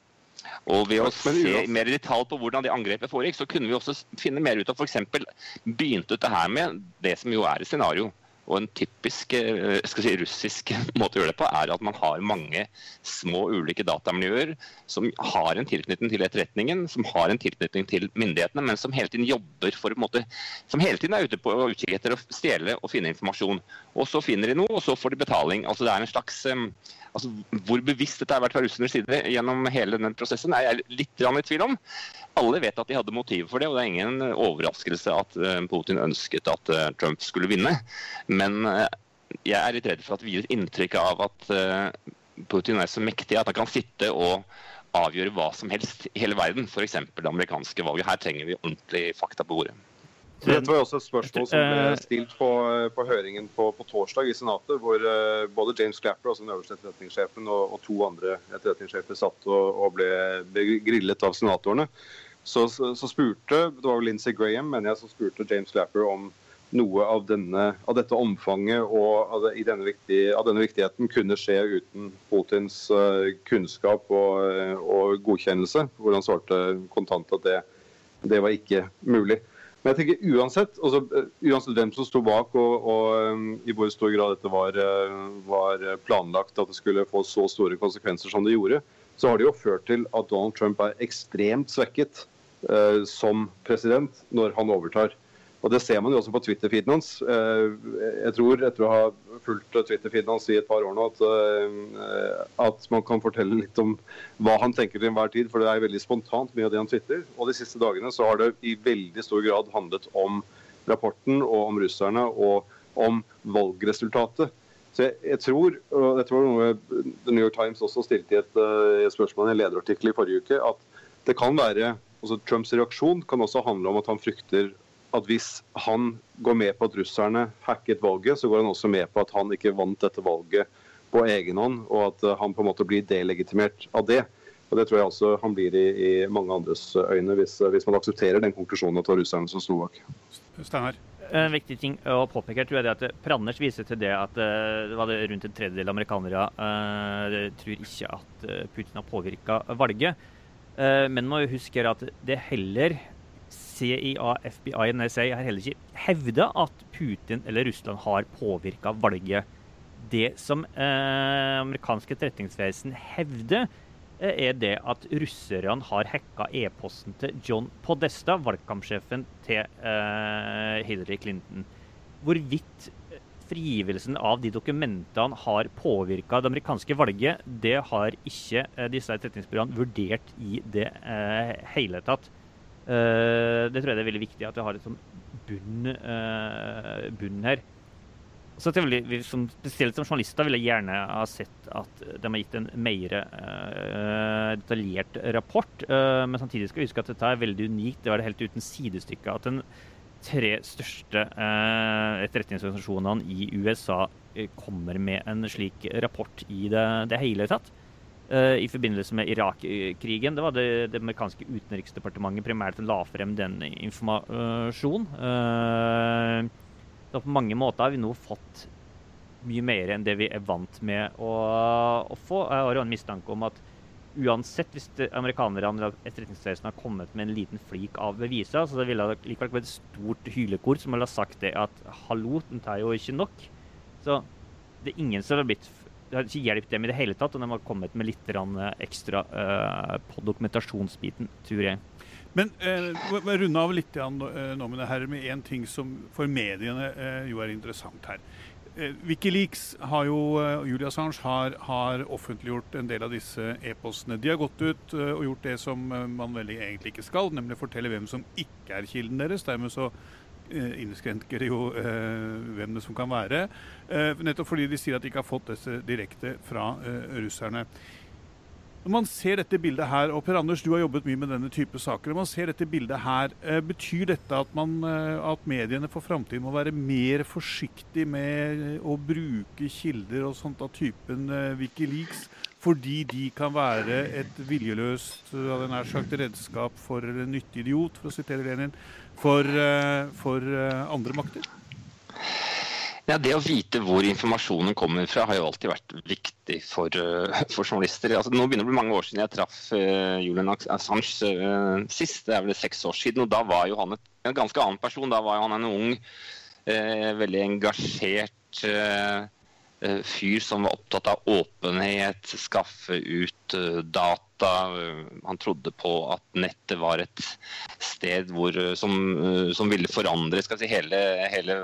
Og 0.69 0.91
ved 0.91 1.01
å 1.01 1.13
se 1.13 1.65
mer 1.73 1.89
i 1.89 1.97
detalj 1.97 2.27
på 2.29 2.37
hvordan 2.41 2.65
det 2.65 2.73
angrepet 2.73 3.13
foregikk, 3.13 3.39
så 3.39 3.49
kunne 3.49 3.71
vi 3.71 3.77
også 3.77 3.97
finne 4.21 4.45
mer 4.45 4.61
ut 4.61 4.69
av 4.69 4.77
f.eks. 4.77 4.99
begynte 5.65 6.17
dette 6.17 6.33
her 6.33 6.53
med 6.53 6.83
det 7.05 7.17
som 7.21 7.33
jo 7.33 7.47
er 7.49 7.65
et 7.65 7.69
scenario 7.69 8.11
og 8.51 8.59
en 8.59 8.69
typisk 8.75 9.33
skal 9.33 10.05
si, 10.05 10.15
russisk 10.21 10.73
måte 11.01 11.19
å 11.19 11.23
gjøre 11.23 11.33
det 11.33 11.39
på 11.39 11.49
er 11.49 11.73
at 11.73 11.85
man 11.87 11.97
har 11.97 12.25
mange 12.25 12.67
små 13.07 13.47
ulike 13.55 13.87
datamiljøer 13.87 14.57
som 14.91 15.07
har 15.33 15.59
en 15.59 15.69
tilknytning 15.69 16.11
til 16.13 16.25
etterretningen, 16.27 16.87
som 16.91 17.07
har 17.09 17.31
en 17.31 17.41
tilknytning 17.41 17.87
til 17.91 18.09
myndighetene, 18.19 18.65
men 18.67 18.81
som 18.81 18.95
hele 18.95 19.11
tiden 19.13 19.29
jobber 19.29 19.77
for 19.79 19.95
en 19.95 20.03
måte, 20.03 20.25
som 20.71 20.83
hele 20.83 20.99
tiden 20.99 21.17
er 21.17 21.29
ute 21.29 21.39
på 21.41 21.55
utkikk 21.71 21.97
etter 21.97 22.17
å 22.17 22.21
stjele 22.29 22.77
og 22.81 22.91
finne 22.93 23.13
informasjon. 23.15 23.63
Og 23.95 24.09
så 24.09 24.23
finner 24.25 24.51
de 24.51 24.59
noe, 24.59 24.71
og 24.71 24.83
så 24.85 24.97
får 24.99 25.15
de 25.15 25.23
betaling. 25.25 25.67
Altså 25.69 25.87
Det 25.87 25.93
er 25.93 26.05
en 26.05 26.11
slags 26.11 26.45
altså, 26.47 27.31
Hvor 27.67 27.83
bevisst 27.85 28.23
dette 28.23 28.37
har 28.37 28.43
vært 28.45 28.55
fra 28.57 28.63
russernes 28.65 28.95
side 28.95 29.23
gjennom 29.33 29.67
hele 29.73 29.99
den 30.01 30.17
prosessen, 30.19 30.55
er 30.55 30.69
jeg 30.69 30.85
litt 31.03 31.25
i 31.25 31.47
tvil 31.47 31.67
om. 31.67 31.77
Alle 32.41 32.61
vet 32.63 32.79
at 32.79 32.89
de 32.89 32.97
hadde 32.97 33.15
motiv 33.15 33.51
for 33.51 33.61
det, 33.61 33.69
og 33.69 33.77
det 33.77 33.83
er 33.83 33.91
ingen 33.91 34.23
overraskelse 34.31 35.15
at 35.15 35.37
eh, 35.37 35.61
Putin 35.71 36.01
ønsket 36.03 36.49
at 36.51 36.73
eh, 36.73 36.89
Trump 37.01 37.23
skulle 37.25 37.51
vinne. 37.51 37.75
Men 38.31 38.40
eh, 38.41 38.89
jeg 39.47 39.59
er 39.61 39.77
litt 39.77 39.87
redd 39.89 40.03
for 40.05 40.17
at 40.17 40.25
vi 40.25 40.35
gir 40.35 40.47
et 40.47 40.55
inntrykk 40.55 40.97
av 41.01 41.23
at 41.29 41.47
Putin 42.51 42.81
er 42.81 42.89
så 42.91 43.03
mektig 43.05 43.39
at 43.39 43.49
han 43.49 43.57
kan 43.61 43.71
sitte 43.71 44.11
og 44.11 44.43
avgjøre 44.97 45.31
hva 45.37 45.51
som 45.55 45.71
helst 45.71 46.09
i 46.11 46.23
hele 46.25 46.35
verden, 46.35 46.67
f.eks. 46.67 46.97
det 46.99 47.31
amerikanske 47.31 47.85
valget. 47.87 48.09
Her 48.09 48.19
trenger 48.19 48.49
vi 48.49 48.59
ordentlig 48.59 49.05
fakta 49.19 49.47
på 49.47 49.61
bordet. 49.61 49.77
Dette 50.41 50.73
var 50.73 50.81
også 50.81 50.97
et 50.97 51.05
spørsmål 51.05 51.47
som 51.47 51.61
ble 51.61 51.85
eh, 51.93 51.99
stilt 52.01 52.33
på, 52.39 52.49
på 52.97 53.05
høringen 53.07 53.47
på, 53.55 53.69
på, 53.77 53.87
torsdag 53.91 54.31
i 54.33 54.35
Senatet, 54.35 54.81
hvor 54.81 55.05
både 55.55 55.77
James 55.79 56.01
Clapper, 56.01 56.33
altså 56.33 56.47
den 56.47 56.55
øverste 56.55 56.79
etterretningssjefen, 56.79 57.47
og, 57.47 57.77
og, 57.77 57.83
to 57.85 58.01
andre 58.09 58.39
etterretningssjefer 58.49 59.21
satt 59.21 59.47
og, 59.47 59.83
og 59.85 59.95
ble, 59.99 60.11
ble, 60.51 60.81
grillet 60.87 61.29
av 61.29 61.37
senatorene. 61.37 61.87
Så, 62.43 62.67
så, 62.73 62.95
så, 62.97 63.09
spurte 63.11 63.67
det 63.69 63.85
var 63.85 64.01
jo 64.01 64.07
Lindsey 64.09 64.33
Graham 64.35 64.73
mener 64.73 64.91
jeg, 64.91 65.03
som 65.03 65.13
spurte 65.13 65.47
James 65.47 65.71
Clapper 65.77 66.09
om 66.09 66.31
noe 66.77 67.05
av, 67.05 67.25
denne, 67.27 67.67
av 67.89 67.97
dette 67.99 68.17
omfanget 68.17 68.83
og 68.85 69.33
av, 69.35 69.47
det, 69.47 69.65
denne 69.67 69.87
viktige, 69.89 70.35
av, 70.37 70.45
denne 70.47 70.63
viktigheten 70.63 71.11
kunne 71.11 71.39
skje 71.39 71.59
uten 71.79 72.11
Putins 72.31 72.83
uh, 72.95 73.33
kunnskap 73.49 74.07
og, 74.15 74.79
og, 74.79 75.17
godkjennelse. 75.27 75.89
Hvor 75.99 76.17
han 76.17 76.27
svarte 76.27 76.61
kontant 76.95 77.33
at 77.35 77.47
det, 77.47 77.57
det, 78.23 78.43
var 78.43 78.55
ikke 78.55 78.85
mulig. 79.03 79.41
Men 79.81 79.95
jeg 79.95 80.01
tenker 80.01 80.37
uansett, 80.37 80.79
altså, 80.85 81.03
uansett 81.41 81.79
hvem 81.79 81.93
som 81.97 82.07
sto 82.07 82.23
bak 82.25 82.55
og, 82.59 82.89
og 82.95 83.33
um, 83.33 83.47
i 83.65 83.75
hvor 83.75 83.91
stor 83.93 84.13
grad 84.13 84.37
dette 84.37 84.53
var, 84.53 84.77
var, 85.49 85.87
planlagt 86.05 86.61
at 86.61 86.69
det 86.69 86.77
skulle 86.77 87.09
få 87.09 87.25
så 87.27 87.47
store 87.49 87.81
konsekvenser 87.81 88.33
som 88.33 88.45
det 88.45 88.55
gjorde, 88.55 88.83
så 89.21 89.33
har 89.33 89.41
det 89.41 89.49
jo 89.49 89.57
ført 89.57 89.89
til 89.89 90.05
at 90.17 90.29
Donald 90.31 90.55
Trump 90.57 90.85
er 90.85 90.95
ekstremt 91.03 91.73
svekket 91.73 92.27
uh, 92.69 93.03
som 93.09 93.49
president 93.67 94.23
når 94.37 94.55
han 94.61 94.73
overtar. 94.77 95.17
Og 95.61 95.71
Det 95.71 95.81
ser 95.85 96.01
man 96.01 96.15
jo 96.15 96.21
også 96.23 96.33
på 96.33 96.41
Twitter-feeden 96.47 96.95
hans. 96.95 97.09
Eh, 97.21 97.67
jeg 98.25 98.33
tror, 98.39 98.63
etter 98.65 98.85
å 98.87 98.93
ha 98.93 99.01
fulgt 99.45 99.75
Twitter-feeden 99.77 100.33
hans 100.33 100.49
i 100.49 100.57
et 100.57 100.69
par 100.69 100.81
år 100.81 100.95
nå, 100.97 101.09
at, 101.11 101.21
eh, 101.21 102.39
at, 102.65 102.87
man 102.93 103.05
kan 103.05 103.21
fortelle 103.21 103.59
litt 103.59 103.81
om 103.83 103.93
hva 104.41 104.57
han 104.63 104.73
tenker 104.73 104.97
til 104.97 105.11
enhver 105.11 105.29
tid. 105.35 105.51
For 105.53 105.61
det 105.61 105.69
er 105.69 105.85
veldig 105.85 106.01
spontant 106.01 106.55
mye 106.57 106.71
av 106.71 106.73
det 106.73 106.81
han 106.81 106.89
twitrer. 106.89 107.27
Og 107.37 107.51
de 107.51 107.59
siste 107.61 107.81
dagene 107.83 108.13
så 108.15 108.31
har 108.31 108.41
det 108.41 108.55
i 108.65 108.73
veldig 108.89 109.27
stor 109.27 109.45
grad 109.45 109.69
handlet 109.75 110.09
om 110.17 110.41
rapporten 110.89 111.45
og 111.45 111.69
om 111.69 111.85
russerne 111.85 112.25
og 112.25 112.65
om 112.97 113.21
valgresultatet. 113.45 114.57
Så 114.97 115.07
jeg, 115.07 115.19
jeg 115.29 115.45
tror, 115.45 115.77
og 115.95 116.17
dette 116.19 116.35
var 116.35 116.47
noe 116.49 116.73
The 117.27 117.35
New 117.35 117.45
York 117.45 117.55
Times 117.55 117.85
også 117.85 118.03
stilte 118.03 118.35
i 118.35 118.41
et, 118.41 118.57
et 119.05 119.13
spørsmål 119.15 119.53
i 119.53 119.53
en 119.53 119.61
lederartikkel 119.61 120.11
i 120.11 120.17
forrige 120.17 120.41
uke, 120.43 120.57
at 120.57 121.05
det 121.29 121.37
kan 121.39 121.55
være 121.61 121.99
altså 122.21 122.41
Trumps 122.49 122.73
reaksjon 122.75 123.23
kan 123.29 123.45
også 123.45 123.63
handle 123.65 123.93
om 123.93 124.01
at 124.01 124.09
han 124.11 124.21
frykter 124.21 124.73
at 125.17 125.27
hvis 125.27 125.61
han 125.87 126.15
går 126.45 126.57
med 126.59 126.77
på 126.79 126.89
at 126.89 126.97
russerne 127.01 127.47
hacket 127.67 128.03
valget, 128.03 128.39
så 128.41 128.49
går 128.49 128.63
han 128.63 128.71
også 128.71 128.91
med 128.91 129.11
på 129.13 129.25
at 129.25 129.33
han 129.35 129.53
ikke 129.55 129.75
vant 129.77 130.01
dette 130.01 130.23
valget 130.25 130.71
på 131.11 131.25
egen 131.27 131.59
hånd, 131.59 131.83
og 131.91 132.13
at 132.13 132.27
eh, 132.27 132.39
han 132.39 132.55
på 132.55 132.63
en 132.63 132.71
måte 132.71 132.87
blir 132.87 133.07
delegitimert 133.07 133.89
av 133.97 134.07
det. 134.09 134.23
Og 134.71 134.79
Det 134.79 134.87
tror 134.87 135.01
jeg 135.01 135.11
også 135.11 135.31
han 135.43 135.55
blir 135.57 135.75
i, 135.75 135.87
i 135.91 136.11
mange 136.31 136.55
andres 136.55 136.93
øyne, 136.95 137.35
hvis, 137.35 137.57
hvis, 137.59 137.87
man 137.89 137.99
aksepterer 137.99 138.43
den 138.43 138.55
konklusjonen 138.55 139.01
at 139.01 139.09
det 139.09 139.17
var 139.17 139.23
russerne 139.25 139.51
som 139.51 139.63
sto 139.63 139.81
bak. 139.83 139.99
Steiner? 140.63 140.99
En 141.31 141.53
viktig 141.55 141.77
ting 141.79 141.93
å 142.11 142.25
påpeke 142.31 142.65
tror 142.67 142.81
jeg 142.81 142.87
er 142.89 142.95
at 142.95 143.19
Pranders 143.23 143.59
viser 143.63 143.87
til 143.87 143.99
det 144.01 144.11
at 144.15 144.39
eh, 144.39 144.91
det 144.91 144.99
var 144.99 145.11
rundt 145.11 145.47
en 145.47 145.55
tredjedel 145.55 145.93
amerikanere 145.93 146.47
uh, 146.59 147.37
tror 147.59 147.75
ikke 147.77 148.15
at 148.17 148.47
Putin 148.75 148.99
har 148.99 149.07
påvirka 149.07 149.61
valget. 149.79 150.23
Uh, 150.79 151.07
men 151.11 151.27
man 151.27 151.35
må 151.35 151.51
huske 151.51 151.83
at 151.87 152.03
det 152.27 152.39
heller 152.49 152.97
CIA, 153.81 154.35
FBI 154.45 154.75
og 154.77 154.99
NSA 155.01 155.27
har 155.35 155.47
heller 155.47 155.73
ikke 155.73 156.01
hevda 156.07 156.51
at 156.63 156.85
Putin 156.95 157.45
eller 157.49 157.67
Russland 157.69 158.03
har 158.05 158.29
påvirka 158.39 158.93
valget. 159.03 159.49
Det 160.11 160.33
som 160.41 160.65
eh, 160.75 161.61
amerikanske 161.61 162.17
etterretningsvesen 162.17 162.95
hevder, 163.15 163.67
eh, 164.21 164.33
er 164.49 164.57
det 164.59 164.77
at 164.79 165.05
russerne 165.13 165.85
har 165.91 166.13
hacka 166.13 166.49
e-posten 166.63 167.17
til 167.21 167.37
John 167.47 167.69
Podesta, 167.85 168.39
valgkampsjefen 168.41 169.27
til 169.47 169.61
eh, 169.65 170.81
Hillary 170.89 171.21
Clinton. 171.21 171.69
Hvorvidt 172.25 172.91
frigivelsen 173.51 174.19
av 174.19 174.41
de 174.43 174.53
dokumentene 174.55 175.39
har 175.45 175.71
påvirka 175.79 176.41
det 176.41 176.51
amerikanske 176.53 176.97
valget, 176.99 177.41
det 177.45 177.79
har 177.91 178.17
ikke 178.23 178.65
eh, 178.67 178.91
disse 178.93 179.15
etterretningsbyråene 179.15 179.77
vurdert 179.79 180.35
i 180.39 180.61
det 180.75 180.89
eh, 181.01 181.57
hele 181.75 182.03
tatt. 182.07 182.31
Uh, 182.91 183.71
det 183.71 183.79
tror 183.79 183.93
jeg 183.93 184.01
det 184.01 184.03
er 184.03 184.09
veldig 184.09 184.25
viktig 184.25 184.47
at 184.49 184.57
vi 184.57 184.63
har 184.67 184.75
et 184.75 184.83
sånn 184.83 184.97
bunn, 185.47 185.93
uh, 185.93 187.05
bunn 187.21 187.45
her. 187.47 187.63
Så 188.61 188.73
veldig, 188.77 189.21
som, 189.25 189.47
Spesielt 189.63 189.97
som 189.97 190.05
journalister 190.05 190.45
vil 190.45 190.59
jeg 190.59 190.67
gjerne 190.67 190.97
ha 191.09 191.23
sett 191.31 191.69
at 191.73 192.03
de 192.03 192.27
har 192.27 192.41
gitt 192.43 192.57
en 192.59 192.67
mer 192.83 193.15
uh, 193.23 194.51
detaljert 194.59 195.21
rapport. 195.39 195.87
men 195.89 196.43
samtidig 196.43 196.69
skal 196.69 196.83
vi 196.83 196.89
huske 196.91 197.01
at 197.01 197.13
dette 197.15 197.31
er 197.31 197.41
veldig 197.41 197.71
unikt. 197.71 198.03
Det 198.03 198.13
var 198.13 198.21
det 198.21 198.27
helt 198.27 198.43
uten 198.43 198.65
sidestykke 198.65 199.33
at 199.33 199.47
den 199.49 199.63
tre 200.21 200.51
største 200.67 201.23
etterretningsorganisasjonene 202.27 203.25
i 203.25 203.49
USA 203.63 204.03
kommer 204.61 204.99
med 205.01 205.25
en 205.31 205.49
slik 205.49 205.87
rapport 206.05 206.45
i 206.51 206.69
det, 206.69 206.85
det 207.09 207.23
hele 207.23 207.49
tatt. 207.49 207.71
Eh, 208.31 208.63
i 208.63 208.69
forbindelse 208.71 209.15
med 209.19 209.29
Irak-krigen. 209.29 210.37
Det 210.37 210.43
var 210.45 210.53
det, 210.55 210.65
det, 210.93 211.01
amerikanske 211.03 211.49
utenriksdepartementet 211.51 212.47
primært 212.47 212.77
som 212.79 212.87
la 212.87 213.01
frem 213.09 213.33
den 213.35 213.57
informasjonen. 213.73 215.09
Eh, 215.19 216.45
så 217.11 217.23
på 217.25 217.33
mange 217.35 217.59
måter 217.59 217.83
har 217.83 217.91
vi 217.91 217.99
nå 217.99 218.13
fått 218.15 218.69
mye 219.51 219.65
mer 219.67 219.91
enn 219.97 220.07
det 220.07 220.15
vi 220.21 220.29
er 220.31 220.45
vant 220.47 220.79
med 220.87 221.19
å, 221.19 221.33
å 222.07 222.21
få. 222.29 222.45
Jeg 222.53 222.69
har 222.69 222.79
jo 222.79 222.85
en 222.85 222.95
mistanke 222.95 223.35
om 223.35 223.49
at 223.49 223.59
uansett 224.15 224.79
hvis 224.79 224.87
amerikanerne 225.11 225.91
eller 225.91 226.65
har 226.69 226.79
kommet 226.79 227.11
med 227.19 227.27
en 227.27 227.35
liten 227.35 227.67
flik 227.67 227.99
av 227.99 228.15
beviser, 228.23 228.63
så 228.63 228.79
det 228.79 228.87
ville 228.93 229.11
det 229.11 229.19
likevel 229.27 229.57
vært 229.57 229.67
et 229.67 229.75
stort 229.75 230.31
hylekor 230.37 230.79
som 230.79 230.95
ville 230.95 231.11
sagt 231.11 231.43
det 231.43 231.57
at 231.59 231.83
hallo, 232.07 232.45
den 232.47 232.63
tar 232.63 232.79
jo 232.79 232.95
ikke 232.95 233.19
nok. 233.19 233.47
Så 234.07 234.23
det 234.85 234.95
er 234.95 235.03
ingen 235.03 235.27
som 235.27 235.43
har 235.43 235.51
blitt 235.51 235.67
det 236.11 236.19
har 236.19 236.27
ikke 236.27 236.43
hjulpet 236.43 236.73
dem 236.75 236.85
i 236.85 236.91
det 236.91 236.99
hele 236.99 237.15
tatt, 237.15 237.37
og 237.37 237.43
de 237.43 237.49
har 237.53 237.63
kommet 237.63 237.95
med 237.95 238.09
litt 238.09 238.31
ekstra 238.83 239.23
uh, 239.31 239.97
på 240.11 240.25
dokumentasjonsbiten, 240.27 241.31
tror 241.47 241.63
jeg. 241.63 241.79
Men 242.35 242.51
uh, 242.63 242.95
runde 243.39 243.63
av 243.63 243.75
litt 243.75 243.97
uh, 243.97 244.11
nå 244.11 244.69
med 244.71 244.79
det 244.83 244.89
her 244.91 245.07
med 245.07 245.23
én 245.23 245.43
ting 245.43 245.67
som 245.67 246.01
for 246.15 246.27
mediene 246.27 246.91
uh, 246.97 247.29
jo 247.31 247.43
er 247.43 247.55
interessant 247.55 248.11
her. 248.11 248.19
Wikileaks 249.05 249.75
har 249.91 250.07
jo, 250.07 250.17
og 250.39 250.69
Julia 250.71 250.89
Assange 250.89 251.19
har, 251.25 251.57
har, 251.67 252.05
offentliggjort 252.07 252.77
en 252.79 252.89
del 252.89 253.03
av 253.03 253.11
disse 253.13 253.57
e-postene. 253.67 254.17
De 254.17 254.31
har 254.31 254.39
gått 254.41 254.63
ut 254.63 254.95
og 254.95 255.25
gjort 255.27 255.43
det 255.45 255.57
som 255.61 255.83
man 255.91 256.37
veldig 256.39 256.55
egentlig 256.63 256.95
ikke 256.95 257.05
skal, 257.05 257.33
nemlig 257.35 257.59
fortelle 257.61 257.91
hvem 257.91 258.07
som 258.09 258.23
ikke 258.39 258.79
er 258.79 258.89
kilden 258.89 259.21
deres. 259.21 259.45
Dermed 259.45 259.75
så 259.75 259.91
Eh, 259.91 260.20
innskrenker 260.83 261.47
jo 261.47 261.71
eh, 261.77 262.37
hvem 262.59 262.77
det 262.77 262.85
som 262.85 262.97
kan 262.97 263.11
være. 263.11 263.47
Eh, 263.89 264.13
nettopp 264.25 264.51
fordi 264.51 264.69
de 264.71 264.79
sier 264.81 264.99
at 264.99 265.05
de 265.05 265.11
ikke 265.11 265.23
har 265.23 265.29
fått 265.29 265.53
disse 265.55 265.81
direkte 265.87 266.37
fra 266.49 266.73
russerne. 267.21 267.67
Når 268.81 268.93
man 268.95 269.05
ser 269.05 269.37
dette 269.37 269.59
bildet 269.61 269.85
her, 269.91 270.09
og 270.17 270.23
Per 270.25 270.39
Anders, 270.39 270.63
du 270.65 270.71
har 270.73 270.81
jobbet 270.81 271.05
mye 271.05 271.19
med 271.21 271.29
denne 271.35 271.51
type 271.53 271.77
saker. 271.77 272.11
Når 272.11 272.19
man 272.23 272.29
ser 272.31 272.49
dette 272.49 272.65
bildet 272.65 273.03
her, 273.05 273.35
Betyr 273.69 274.07
dette 274.09 274.39
at, 274.39 274.55
man, 274.57 274.79
at 274.81 275.45
mediene 275.45 275.91
for 275.93 276.01
framtiden 276.01 276.47
må 276.47 276.55
være 276.55 276.73
mer 276.73 277.27
forsiktig 277.29 278.07
med 278.09 278.81
å 278.81 278.97
bruke 278.97 279.69
kilder 279.69 280.31
og 280.31 280.39
sånt 280.39 280.65
av 280.65 280.73
typen 280.73 281.29
Wikileaks? 281.61 282.25
Fordi 282.61 283.03
de 283.09 283.31
kan 283.33 283.55
være 283.55 284.03
et 284.21 284.41
viljeløst 284.49 285.33
sagt, 285.89 286.13
redskap 286.13 286.73
for 286.77 287.01
en 287.01 287.31
nyttig 287.33 287.65
idiot, 287.65 287.97
for 287.97 288.11
å 288.11 288.13
sitere 288.13 288.45
Lenin 288.45 288.75
for, 289.21 289.45
eh, 289.45 290.11
for 290.21 290.45
eh, 290.45 290.93
andre 290.93 291.17
makter? 291.17 291.47
Ja, 293.09 293.17
Det 293.19 293.33
å 293.35 293.41
vite 293.43 293.81
hvor 293.83 294.05
informasjonen 294.07 294.77
kommer 294.79 295.09
fra, 295.11 295.25
har 295.27 295.41
jo 295.41 295.49
alltid 295.49 295.73
vært 295.73 295.95
viktig 296.07 296.61
for, 296.63 296.93
eh, 296.95 297.41
for 297.51 297.65
journalister. 297.65 298.13
Altså, 298.15 298.31
nå 298.31 298.45
begynner 298.45 298.63
det 298.63 298.69
å 298.69 298.71
bli 298.71 298.79
mange 298.79 298.95
år 298.95 299.09
siden 299.09 299.25
jeg 299.25 299.33
traff 299.35 299.57
uh, 299.73 300.21
Julian 300.23 300.53
Assange 300.53 301.33
uh, 301.33 301.83
sist. 301.91 302.29
Det 302.29 302.37
er 302.37 302.45
vel 302.47 302.55
seks 302.55 302.85
år 302.87 302.95
siden. 302.95 303.25
og 303.25 303.33
Da 303.33 303.43
var 303.43 303.67
jo 303.67 303.81
han 303.81 303.97
et, 303.97 304.05
en 304.29 304.37
ganske 304.37 304.63
annen 304.63 304.79
person. 304.79 305.11
Da 305.11 305.23
var 305.25 305.41
jo 305.41 305.49
han 305.49 305.57
en 305.59 305.69
ung, 305.73 305.97
uh, 305.97 307.11
veldig 307.25 307.43
engasjert 307.49 308.61
fyr 310.05 310.41
som 310.45 310.63
var 310.67 310.73
opptatt 310.77 311.07
av 311.07 311.23
åpenhet, 311.25 312.27
skaffe 312.27 312.99
ut 312.99 313.55
data 313.85 314.30
Eh, 314.43 315.05
han 315.25 315.39
trodde 315.39 315.71
på 315.71 315.93
at 316.15 316.23
nettet 316.39 316.79
var 316.81 317.03
et 317.03 317.23
sted 317.83 318.31
hvor, 318.35 318.57
eh, 318.57 318.75
som, 318.79 318.95
eh, 319.17 319.53
som, 319.57 319.71
ville 319.71 319.91
forandre 319.91 320.43
si, 320.43 320.69
hele, 320.71 321.01
hele, 321.33 321.59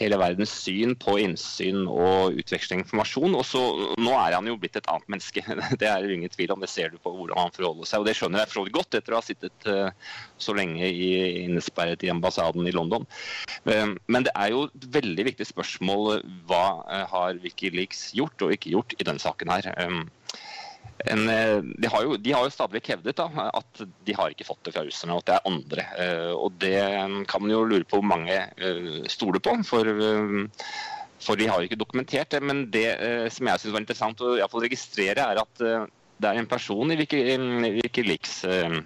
hele, 0.00 0.18
verdens 0.20 0.54
syn 0.64 0.94
på 0.98 1.18
innsyn 1.22 1.84
og 1.86 2.38
utveksling 2.40 2.84
informasjon. 2.84 3.36
Og 3.38 3.44
så, 3.46 3.62
Nå 4.00 4.14
er 4.16 4.36
han 4.36 4.48
jo 4.48 4.56
blitt 4.60 4.78
et 4.80 4.88
annet 4.90 5.08
menneske. 5.12 5.44
Det 5.80 5.88
er 5.90 6.04
jo 6.04 6.16
ingen 6.16 6.32
tvil 6.32 6.54
om. 6.54 6.64
Det 6.64 6.72
ser 6.72 6.92
du 6.92 6.98
på 7.02 7.12
hvordan 7.14 7.38
han 7.38 7.54
forholder 7.54 7.88
seg. 7.90 8.02
Og 8.02 8.08
det 8.08 8.16
skjønner 8.18 8.44
jeg 8.44 8.52
for 8.54 8.74
godt 8.74 8.98
etter 8.98 9.14
å 9.14 9.20
ha 9.20 9.24
sittet 9.24 9.70
så 10.38 10.54
lenge 10.56 10.86
i, 10.86 11.10
innesperret 11.44 12.02
i 12.04 12.12
ambassaden 12.12 12.66
i 12.68 12.74
London. 12.74 13.04
Men 13.64 14.26
det 14.26 14.32
er 14.34 14.52
jo 14.54 14.66
et 14.68 14.86
veldig 14.94 15.26
viktig 15.30 15.48
spørsmål 15.50 16.22
hva 16.48 16.64
har 17.10 17.40
Wikileaks 17.42 18.08
gjort 18.16 18.46
og 18.46 18.54
ikke 18.54 18.72
gjort 18.74 18.94
i 18.98 19.06
denne 19.06 19.22
saken 19.22 19.52
her 19.52 19.70
en, 21.06 21.28
eh, 21.28 21.58
de, 21.62 21.88
har 21.88 22.02
jo, 22.02 22.16
de 22.18 22.32
jo 22.34 22.50
stadig 22.50 22.82
hevdet 22.88 23.18
da, 23.20 23.28
at 23.54 23.82
de 24.04 24.14
har 24.18 24.32
ikke 24.34 24.46
fått 24.48 24.64
det 24.66 24.74
fra 24.74 24.84
russerne, 24.86 25.14
og 25.14 25.22
at 25.22 25.28
det 25.28 25.36
er 25.36 25.50
andre. 25.52 25.84
Eh, 26.04 26.32
og 26.34 26.56
det 26.62 26.78
kan 27.30 27.44
man 27.44 27.52
jo 27.54 27.64
lure 27.66 27.86
på 27.86 28.00
hvor 28.00 28.08
mange 28.14 28.38
eh, 28.58 28.88
stoler 29.10 29.42
på. 29.42 29.58
for 29.68 29.94
for 31.18 31.34
de 31.34 31.48
har 31.50 31.58
jo 31.58 31.66
ikke 31.66 31.80
dokumentert 31.80 32.30
det. 32.30 32.38
Men 32.46 32.68
det 32.70 32.92
som 33.34 33.48
jeg 33.50 33.58
syns 33.58 33.72
var 33.74 33.82
interessant 33.82 34.20
å 34.22 34.60
registrere, 34.62 35.18
er 35.18 35.40
at 35.42 35.62
det 36.18 36.28
er 36.28 36.40
en 36.40 36.48
person 36.50 36.90
i 36.90 36.96
Wikileaks, 36.98 38.32
eh, 38.44 38.78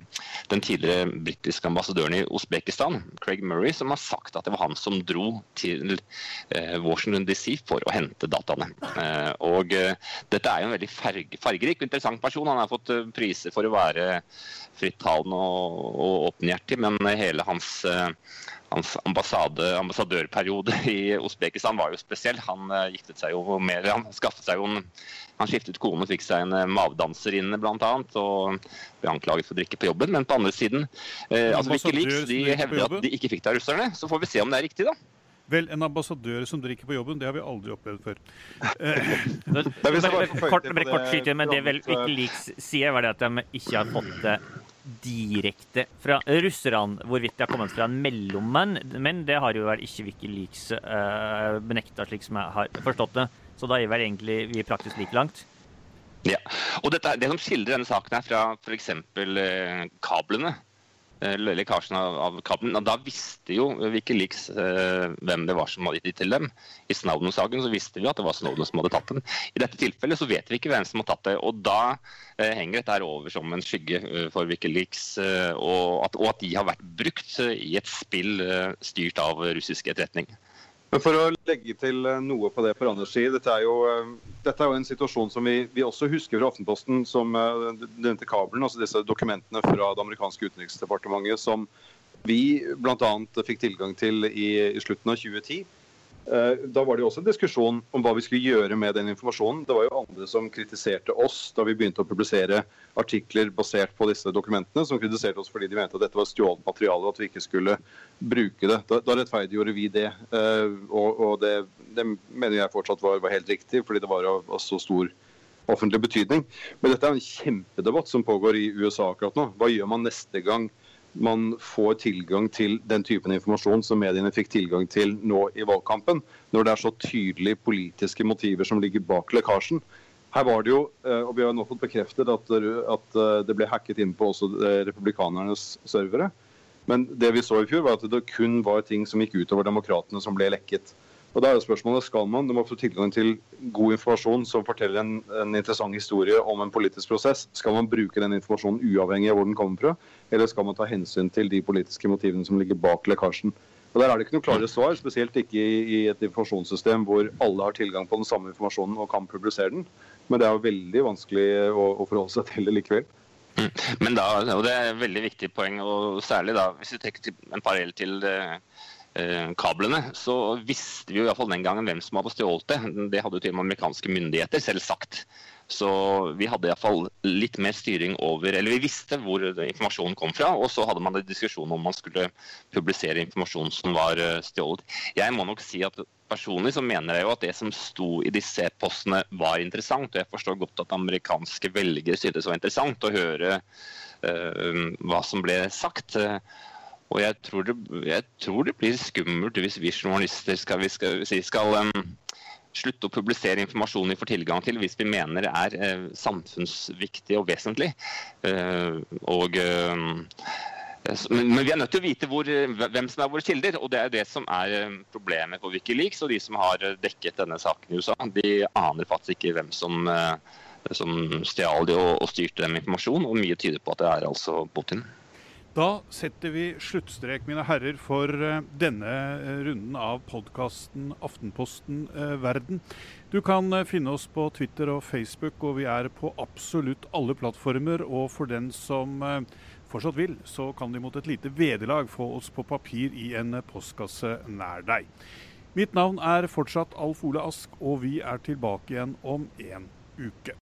den 0.52 0.62
tidligere 0.64 1.08
britiske 1.24 1.68
ambassadøren 1.68 2.16
i 2.18 2.24
Usbekistan, 2.28 3.00
Craig 3.24 3.42
Murray, 3.42 3.72
som 3.72 3.92
har 3.92 4.00
sagt 4.00 4.36
at 4.36 4.44
det 4.44 4.52
var 4.54 4.66
han 4.66 4.76
som 4.76 4.98
dro 5.08 5.40
til 5.58 5.96
eh, 5.96 6.76
Washington 6.84 7.26
DC 7.28 7.56
for 7.68 7.84
å 7.86 7.94
hente 7.94 8.28
dataene. 8.30 8.68
Eh, 8.92 9.32
og 9.48 9.72
dette 9.72 10.42
er 10.52 10.62
jo 10.62 10.70
en 10.70 10.76
veldig 10.76 10.90
fargerik 10.92 11.80
og 11.80 11.88
interessant 11.88 12.22
person. 12.22 12.50
Han 12.52 12.60
har 12.60 12.70
fått 12.70 12.92
priser 13.16 13.54
for 13.54 13.64
å 13.64 13.72
være 13.72 14.20
frittalende 14.78 15.36
og, 15.36 16.28
åpenhjertig, 16.32 16.80
men 16.84 17.00
hele 17.16 17.44
hans 17.46 17.82
hans 18.72 18.96
ambassadørperiode 19.04 20.82
i 20.90 20.98
Usbekistan 21.20 21.78
var 21.78 21.92
jo 21.92 22.00
spesiell. 22.00 22.40
Han 22.48 22.72
giftet 22.94 23.20
seg 23.20 23.36
jo 23.36 23.58
mer, 23.60 23.86
han 23.86 24.08
skaffet 24.16 24.48
seg 24.48 24.60
jo 24.60 24.70
en 24.70 24.80
han 25.42 25.50
skiftet 25.50 25.80
kone 25.82 26.04
og 26.04 26.10
fikk 26.10 26.24
seg 26.24 26.46
en 26.46 26.56
eh, 26.56 26.68
mavedanserinne 26.70 27.58
bl.a. 27.60 27.92
og 28.20 28.68
ble 29.02 29.14
anklaget 29.14 29.48
for 29.48 29.56
å 29.56 29.60
drikke 29.60 29.80
på 29.80 29.90
jobben. 29.90 30.12
Men 30.14 30.28
på 30.28 30.38
andre 30.38 30.52
siden 30.54 30.86
eh, 31.30 31.50
altså 31.56 31.74
Wikileaks 31.74 32.28
de 32.30 32.44
hevder 32.52 32.86
at 32.86 33.00
de 33.02 33.12
ikke 33.16 33.32
fikk 33.32 33.44
det 33.44 33.52
av 33.52 33.58
russerne. 33.58 33.90
Så 33.98 34.10
får 34.10 34.22
vi 34.22 34.30
se 34.34 34.44
om 34.44 34.52
det 34.52 34.60
er 34.60 34.68
riktig, 34.68 34.88
da. 34.88 34.96
Vel, 35.52 35.66
en 35.74 35.84
ambassadør 35.84 36.46
som 36.48 36.62
drikker 36.62 36.86
på 36.88 36.94
jobben, 36.94 37.18
det 37.20 37.26
har 37.28 37.34
vi 37.36 37.42
aldri 37.44 37.74
opplevd 37.74 38.04
før. 38.06 38.20
kort, 40.54 40.68
men 41.36 41.50
det 41.50 41.58
vel 41.66 41.82
Wikileaks 41.84 42.52
sier, 42.62 42.94
var 42.94 43.04
det 43.04 43.16
at 43.16 43.24
de 43.26 43.48
ikke 43.58 43.74
har 43.80 43.90
fått 43.92 44.14
det 44.22 44.38
direkte 45.04 45.86
fra 46.02 46.18
russerne. 46.42 47.02
Hvorvidt 47.06 47.36
det 47.36 47.46
har 47.46 47.52
kommet 47.52 47.72
fra 47.74 47.86
en 47.86 48.00
mellommann, 48.02 48.78
men 48.98 49.22
det 49.28 49.38
har 49.42 49.56
jo 49.56 49.68
vel 49.68 49.84
ikke 49.84 50.08
Wikileaks 50.10 50.68
uh, 50.74 51.60
benekta, 51.62 52.06
slik 52.08 52.26
som 52.26 52.40
jeg 52.40 52.56
har 52.58 52.82
forstått 52.84 53.16
det. 53.20 53.28
Så 53.60 53.68
da 53.70 53.78
er 53.78 53.90
vel 53.90 54.06
egentlig 54.08 54.38
vi 54.50 54.66
praktisk 54.66 54.98
like 54.98 55.14
langt. 55.14 55.44
Ja, 56.26 56.38
og 56.82 56.92
dette, 56.94 57.16
Det 57.18 57.30
som 57.30 57.40
skildrer 57.40 57.76
denne 57.76 57.88
saken 57.88 58.14
her 58.14 58.26
fra 58.26 58.42
f.eks. 58.62 58.90
Eh, 58.94 59.88
kablene, 60.04 60.52
eh, 60.54 60.60
lekkasjen 61.22 61.96
av, 61.96 62.16
av 62.18 62.38
kabelen, 62.46 62.78
da 62.84 62.96
visste 63.04 63.54
jo 63.54 63.68
Wikileaks 63.92 64.48
eh, 64.50 65.14
hvem 65.22 65.46
det 65.48 65.56
var 65.56 65.70
som 65.70 65.86
hadde 65.86 66.00
gitt 66.00 66.08
det 66.10 66.16
til 66.22 66.34
dem. 66.34 66.48
I 66.90 66.96
Snowden-saken 66.96 67.62
så 67.64 67.70
visste 67.72 68.02
vi 68.02 68.08
at 68.10 68.18
det 68.18 68.26
var 68.26 68.36
Snowden 68.36 68.66
som 68.68 68.80
hadde 68.80 68.92
tatt 68.94 69.12
den. 69.12 69.22
I 69.54 69.62
dette 69.62 69.78
tilfellet 69.80 70.20
så 70.20 70.28
vet 70.30 70.50
vi 70.50 70.58
ikke 70.58 70.72
hvem 70.72 70.86
som 70.88 71.02
har 71.02 71.10
tatt 71.12 71.24
det. 71.28 71.36
og 71.38 71.62
Da 71.64 71.96
eh, 72.36 72.52
henger 72.58 72.80
dette 72.80 72.96
her 72.96 73.06
over 73.06 73.32
som 73.32 73.54
en 73.54 73.64
skygge 73.64 74.02
eh, 74.02 74.28
for 74.34 74.50
Wikileaks, 74.50 75.04
eh, 75.22 75.52
og 75.54 76.02
at, 76.06 76.18
og, 76.18 76.32
at, 76.32 76.42
de 76.42 76.54
har 76.56 76.66
vært 76.68 76.82
brukt 76.98 77.38
i 77.52 77.76
et 77.78 77.88
spill 77.88 78.42
styrt 78.82 79.20
av 79.22 79.44
russisk 79.54 79.92
etterretning. 79.92 80.26
Men 80.92 81.00
For 81.00 81.16
å 81.16 81.28
legge 81.48 81.72
til 81.80 82.04
eh, 82.04 82.20
noe 82.20 82.50
på 82.52 82.62
det 82.66 82.74
for 82.76 82.90
Anders 82.90 83.14
sier, 83.14 83.32
dette 83.32 83.48
er 83.48 83.64
jo, 83.64 83.76
eh, 83.88 84.10
dette 84.44 84.60
er 84.60 84.68
jo 84.68 84.76
en 84.76 84.84
situasjon 84.84 85.30
som 85.32 85.48
vi, 85.48 85.62
vi, 85.72 85.84
også 85.86 86.10
husker 86.12 86.36
fra 86.36 86.50
Aftenposten, 86.52 87.06
som 87.08 87.32
uh, 87.32 87.70
nevnte 87.96 88.28
kabelen, 88.28 88.66
altså 88.66 88.82
disse 88.82 89.00
dokumentene 89.08 89.62
fra 89.64 89.88
det 89.96 90.04
amerikanske 90.04 90.50
utenriksdepartementet 90.50 91.40
som 91.40 91.64
vi 92.28 92.60
bl.a. 92.84 93.12
fikk 93.40 93.62
tilgang 93.62 93.96
til 93.96 94.28
i, 94.28 94.50
i 94.68 94.82
slutten 94.84 95.14
av 95.14 95.16
2010. 95.22 95.64
Eh, 96.26 96.52
da 96.64 96.84
var 96.84 96.96
det 96.96 97.02
jo 97.02 97.08
også 97.08 97.18
en 97.18 97.26
diskusjon 97.26 97.78
om 97.90 98.02
hva 98.04 98.12
vi 98.14 98.22
skulle 98.22 98.54
gjøre 98.54 98.76
med 98.78 98.94
den 98.94 99.10
informasjonen. 99.10 99.64
Det 99.66 99.74
var 99.74 99.88
jo 99.88 100.02
andre 100.04 100.28
som 100.30 100.46
kritiserte 100.54 101.14
oss 101.18 101.38
da 101.56 101.64
vi 101.66 101.74
begynte 101.78 102.04
å 102.04 102.06
publisere 102.06 102.60
artikler 103.00 103.50
basert 103.50 103.94
på 103.98 104.06
disse 104.10 104.30
dokumentene, 104.34 104.84
som 104.86 105.00
kritiserte 105.02 105.42
oss 105.42 105.50
fordi 105.50 105.70
de 105.72 105.80
mente 105.80 105.98
at 105.98 106.04
dette 106.04 106.18
var 106.18 106.28
stjålet 106.30 106.62
materiale 106.68 107.02
og 107.02 107.14
at 107.14 107.22
vi 107.22 107.30
ikke 107.30 107.42
skulle 107.42 107.74
bruke 108.20 108.70
det. 108.70 108.78
Da, 108.92 109.00
da 109.02 109.18
rettferdiggjorde 109.18 109.74
vi 109.74 109.88
det. 109.90 110.06
Eh, 110.30 110.78
og, 110.92 111.24
og 111.26 111.34
det, 111.42 111.56
det, 111.96 112.06
mener 112.30 112.60
jeg 112.60 112.74
fortsatt 112.76 113.02
var, 113.02 113.18
var, 113.24 113.34
helt 113.34 113.50
riktig, 113.50 113.82
fordi 113.88 114.04
det 114.04 114.12
var 114.12 114.28
av, 114.28 114.46
av 114.46 114.62
så 114.62 114.78
stor 114.82 115.10
offentlig 115.70 116.04
betydning. 116.06 116.46
Men 116.82 116.94
dette 116.94 117.08
er 117.08 117.18
en 117.18 117.22
kjempedebatt 117.22 118.10
som 118.10 118.22
pågår 118.26 118.58
i 118.58 118.68
USA 118.78 119.10
akkurat 119.10 119.34
nå. 119.38 119.50
Hva 119.58 119.70
gjør 119.72 119.90
man 119.90 120.06
neste 120.06 120.42
gang? 120.44 120.70
Man 121.12 121.52
får 121.60 121.94
tilgang 122.02 122.48
til 122.52 122.78
den 122.88 123.04
typen 123.04 123.34
informasjon 123.34 123.82
som 123.84 124.00
mediene 124.00 124.32
fikk 124.32 124.48
tilgang 124.52 124.86
til 124.90 125.14
nå 125.20 125.44
i 125.54 125.66
valgkampen, 125.68 126.22
når 126.52 126.64
det 126.64 126.72
er 126.72 126.82
så 126.82 126.92
tydelige 127.04 127.60
politiske 127.60 128.24
motiver 128.24 128.68
som 128.68 128.80
ligger 128.80 129.04
bak 129.04 129.34
lekkasjen. 129.36 129.82
Her 130.32 130.46
var 130.48 130.64
det 130.64 130.72
jo, 130.72 130.86
eh, 131.04 131.20
og 131.20 131.36
Vi 131.36 131.44
har 131.44 131.52
nå 131.52 131.66
fått 131.68 131.82
bekreftet 131.82 132.28
at, 132.32 132.48
at 132.48 133.16
eh, 133.20 133.42
det 133.44 133.56
ble 133.56 133.68
hacket 133.68 134.00
inn 134.00 134.14
på 134.16 134.30
også 134.32 134.48
eh, 134.64 134.80
republikanernes 134.88 135.76
servere. 135.84 136.30
Men 136.88 137.04
det 137.06 137.34
vi 137.36 137.42
så 137.44 137.60
i 137.62 137.68
fjor 137.68 137.84
var 137.84 137.98
at 137.98 138.08
det 138.10 138.24
kun 138.32 138.62
var 138.64 138.80
ting 138.82 139.04
som 139.06 139.20
gikk 139.20 139.36
utover 139.42 139.68
demokratene 139.68 140.22
som 140.24 140.34
ble 140.34 140.48
lekket. 140.54 140.94
Og 141.32 141.40
da 141.40 141.48
er 141.48 141.56
jo 141.56 141.64
spørsmålet, 141.64 142.04
Skal 142.04 142.28
man 142.28 142.48
du 142.48 142.52
må 142.52 142.64
få 142.68 142.76
tilgang 142.76 143.12
til 143.12 143.38
god 143.72 143.96
informasjon 143.96 144.44
som 144.44 144.64
forteller 144.64 145.00
en, 145.00 145.12
en, 145.40 145.54
interessant 145.56 145.94
historie 145.94 146.36
om 146.36 146.60
en 146.60 146.70
politisk 146.70 147.08
prosess, 147.08 147.48
skal 147.52 147.72
man 147.72 147.88
bruke 147.88 148.20
den 148.20 148.36
informasjonen 148.36 148.82
uavhengig 148.84 149.30
av 149.32 149.38
hvor 149.40 149.48
den 149.48 149.56
kommer 149.56 149.80
fra, 149.80 149.94
eller 150.30 150.46
skal 150.46 150.68
man 150.68 150.76
ta 150.76 150.88
hensyn 150.88 151.30
til 151.32 151.48
de 151.48 151.62
politiske 151.62 152.08
motivene 152.08 152.44
som 152.44 152.60
ligger 152.60 152.76
bak 152.76 153.08
lekkasjen? 153.08 153.54
Og 153.92 154.00
Der 154.00 154.08
er 154.08 154.16
det 154.16 154.26
ikke 154.26 154.38
noe 154.38 154.44
klare 154.44 154.68
svar, 154.68 154.94
spesielt 154.96 155.36
ikke 155.36 155.56
i, 155.56 155.80
i 155.84 155.98
et 156.08 156.20
informasjonssystem 156.24 157.04
hvor 157.08 157.28
alle 157.44 157.64
har 157.64 157.76
tilgang 157.76 158.08
på 158.08 158.20
den 158.20 158.28
samme 158.28 158.52
informasjonen 158.52 158.96
og 158.96 159.10
kan 159.12 159.28
publisere 159.28 159.72
den. 159.72 159.84
Men 160.28 160.40
det 160.40 160.48
er 160.48 160.56
jo 160.56 160.64
veldig 160.64 161.02
vanskelig 161.10 161.48
å, 161.72 161.88
å 162.00 162.06
forholde 162.08 162.32
seg 162.32 162.48
til 162.48 162.68
det 162.68 162.76
likevel. 162.78 163.04
Mm. 163.58 163.68
Men 164.00 164.16
da, 164.16 164.24
og 164.54 164.64
Det 164.64 164.72
er 164.72 164.94
et 164.94 165.00
veldig 165.00 165.24
viktig 165.28 165.52
poeng, 165.52 165.76
og 165.84 166.22
særlig 166.24 166.56
da, 166.56 166.70
hvis 166.78 166.94
vi 166.94 167.02
trekker 167.02 167.34
en 167.52 167.64
parallell 167.64 167.92
til 167.96 168.16
det 168.24 168.36
Eh, 168.52 168.58
kablene, 169.60 169.98
så 170.16 170.54
visste 170.64 171.12
vi 171.12 171.20
jo 171.20 171.34
fall 171.36 171.50
den 171.52 171.64
gangen 171.66 171.84
hvem 171.84 171.98
som 172.00 172.16
hadde 172.16 172.32
stjålet 172.32 172.64
det. 172.72 172.78
Det 173.12 173.20
hadde 173.20 173.36
jo 173.36 173.42
til 173.44 173.52
og 173.52 173.58
med 173.58 173.66
amerikanske 173.66 174.08
myndigheter 174.08 174.62
selv 174.64 174.80
sagt. 174.80 175.26
Så 175.72 175.88
vi 176.36 176.48
hadde 176.50 176.68
iallfall 176.68 177.06
litt 177.24 177.56
mer 177.62 177.74
styring 177.76 178.16
over 178.24 178.52
Eller 178.52 178.74
vi 178.74 178.86
visste 178.88 179.18
hvor 179.22 179.44
informasjonen 179.44 180.16
kom 180.18 180.34
fra, 180.36 180.50
og 180.52 180.68
så 180.72 180.84
hadde 180.88 181.02
man 181.04 181.16
en 181.16 181.26
diskusjon 181.26 181.70
om 181.72 181.86
man 181.86 181.96
skulle 181.96 182.28
publisere 182.74 183.22
informasjon 183.24 183.72
som 183.74 183.96
var 183.96 184.20
eh, 184.20 184.40
stjålet. 184.44 184.84
Jeg 185.16 185.34
må 185.36 185.46
nok 185.48 185.62
si 185.64 185.82
at 185.86 185.96
personlig 186.32 186.74
så 186.76 186.84
mener 186.84 187.18
jeg 187.18 187.26
jo 187.26 187.32
at 187.34 187.44
det 187.44 187.54
som 187.56 187.72
sto 187.76 188.10
i 188.24 188.32
disse 188.34 188.66
e-postene 188.66 189.22
var 189.40 189.62
interessant. 189.62 190.12
Og 190.12 190.22
jeg 190.22 190.30
forstår 190.32 190.60
godt 190.60 190.84
at 190.84 190.96
amerikanske 190.96 191.72
velgere 191.74 192.20
syntes 192.20 192.44
det 192.44 192.52
var 192.52 192.60
interessant 192.60 193.08
å 193.08 193.12
høre 193.12 193.58
uh, 193.60 194.92
hva 195.04 195.20
som 195.28 195.44
ble 195.44 195.58
sagt. 195.72 196.16
Uh, 196.16 196.38
og 197.12 197.20
jeg 197.20 197.36
tror, 197.44 197.66
det, 197.68 197.76
jeg 198.08 198.24
tror 198.40 198.66
det, 198.66 198.76
blir 198.80 198.96
skummelt 198.96 199.58
hvis 199.60 199.78
vi 199.82 199.92
journalister 199.92 200.56
skal, 200.56 200.80
vi 200.80 200.88
skal, 200.92 201.20
skal 201.28 201.76
um, 201.84 202.04
slutte 202.72 203.08
å 203.08 203.12
publisere 203.12 203.60
informasjon 203.66 204.08
vi 204.08 204.16
får 204.16 204.30
tilgang 204.32 204.64
til 204.64 204.80
hvis 204.80 204.96
vi 204.96 205.08
mener 205.12 205.44
det 205.44 205.52
er 205.52 205.76
uh, 205.76 206.06
samfunnsviktig 206.16 207.36
og 207.36 207.48
vesentlig. 207.52 207.90
Uh, 208.46 209.04
og, 209.28 209.60
men, 209.60 211.52
men, 211.52 211.62
vi 211.66 211.74
er 211.74 211.80
nødt 211.82 211.92
til 211.92 212.00
å 212.00 212.06
vite 212.06 212.32
hvor, 212.32 212.48
hvem 212.48 213.12
som 213.12 213.26
er 213.26 213.32
våre 213.36 213.44
kilder. 213.44 213.76
Og 213.82 213.92
det 213.92 214.00
er 214.00 214.12
det 214.16 214.26
som 214.30 214.48
er 214.48 214.96
problemet 215.12 215.60
på 215.60 215.74
Wikileaks 215.74 216.24
og 216.24 216.32
de 216.32 216.40
som 216.40 216.56
har 216.62 216.84
dekket 217.02 217.42
denne 217.42 217.60
saken 217.60 217.92
i 217.92 218.00
USA. 218.00 218.16
De 218.32 218.60
aner 218.72 219.10
faktisk 219.10 219.36
ikke 219.36 219.58
hvem 219.58 219.72
som, 219.74 220.06
som 220.94 221.42
stjal 221.44 221.90
de 221.90 221.98
og, 221.98 222.22
og 222.22 222.30
styrte 222.30 222.64
dem 222.64 222.78
informasjon, 222.78 223.26
og 223.26 223.42
mye 223.42 223.58
tyder 223.58 223.82
på 223.82 223.96
at 223.96 224.04
det 224.04 224.14
er 224.14 224.30
altså 224.30 224.62
Putin. 224.72 225.02
Da 225.72 226.02
setter 226.12 226.50
vi 226.52 226.62
sluttstrek, 226.76 227.46
mine 227.48 227.62
herrer, 227.64 227.96
for 227.96 228.28
eh, 228.28 228.58
denne 228.76 229.08
eh, 229.08 229.62
runden 229.64 229.94
av 229.96 230.18
podkasten 230.28 231.14
Aftenposten 231.24 232.02
eh, 232.12 232.34
Verden. 232.42 232.82
Du 233.32 233.38
kan 233.40 233.72
finne 233.88 234.12
oss 234.12 234.26
på 234.28 234.50
Twitter 234.52 234.92
og 234.92 235.00
Facebook, 235.06 235.56
og 235.64 235.78
vi 235.78 235.86
er 235.88 236.10
på 236.12 236.34
absolutt 236.36 237.08
alle 237.16 237.32
plattformer. 237.40 238.04
Og 238.04 238.28
for 238.34 238.52
den 238.52 238.68
som 238.76 239.24
fortsatt 239.88 240.18
vil, 240.20 240.36
så 240.44 240.74
kan 240.76 240.92
de 240.92 241.00
mot 241.00 241.16
et 241.16 241.30
lite 241.30 241.48
vederlag 241.56 242.12
få 242.12 242.28
oss 242.36 242.52
på 242.52 242.68
papir 242.68 243.16
i 243.16 243.30
en 243.40 243.62
postkasse 243.72 244.42
nær 244.52 244.84
deg. 244.84 245.08
Mitt 245.72 245.96
navn 245.96 246.20
er 246.20 246.52
fortsatt 246.52 246.92
Alf 247.00 247.24
Ole 247.24 247.48
Ask, 247.48 247.80
og 247.80 248.02
vi 248.04 248.18
er 248.20 248.44
tilbake 248.44 248.92
igjen 248.92 249.16
om 249.24 249.48
en 249.56 249.88
uke. 250.20 250.61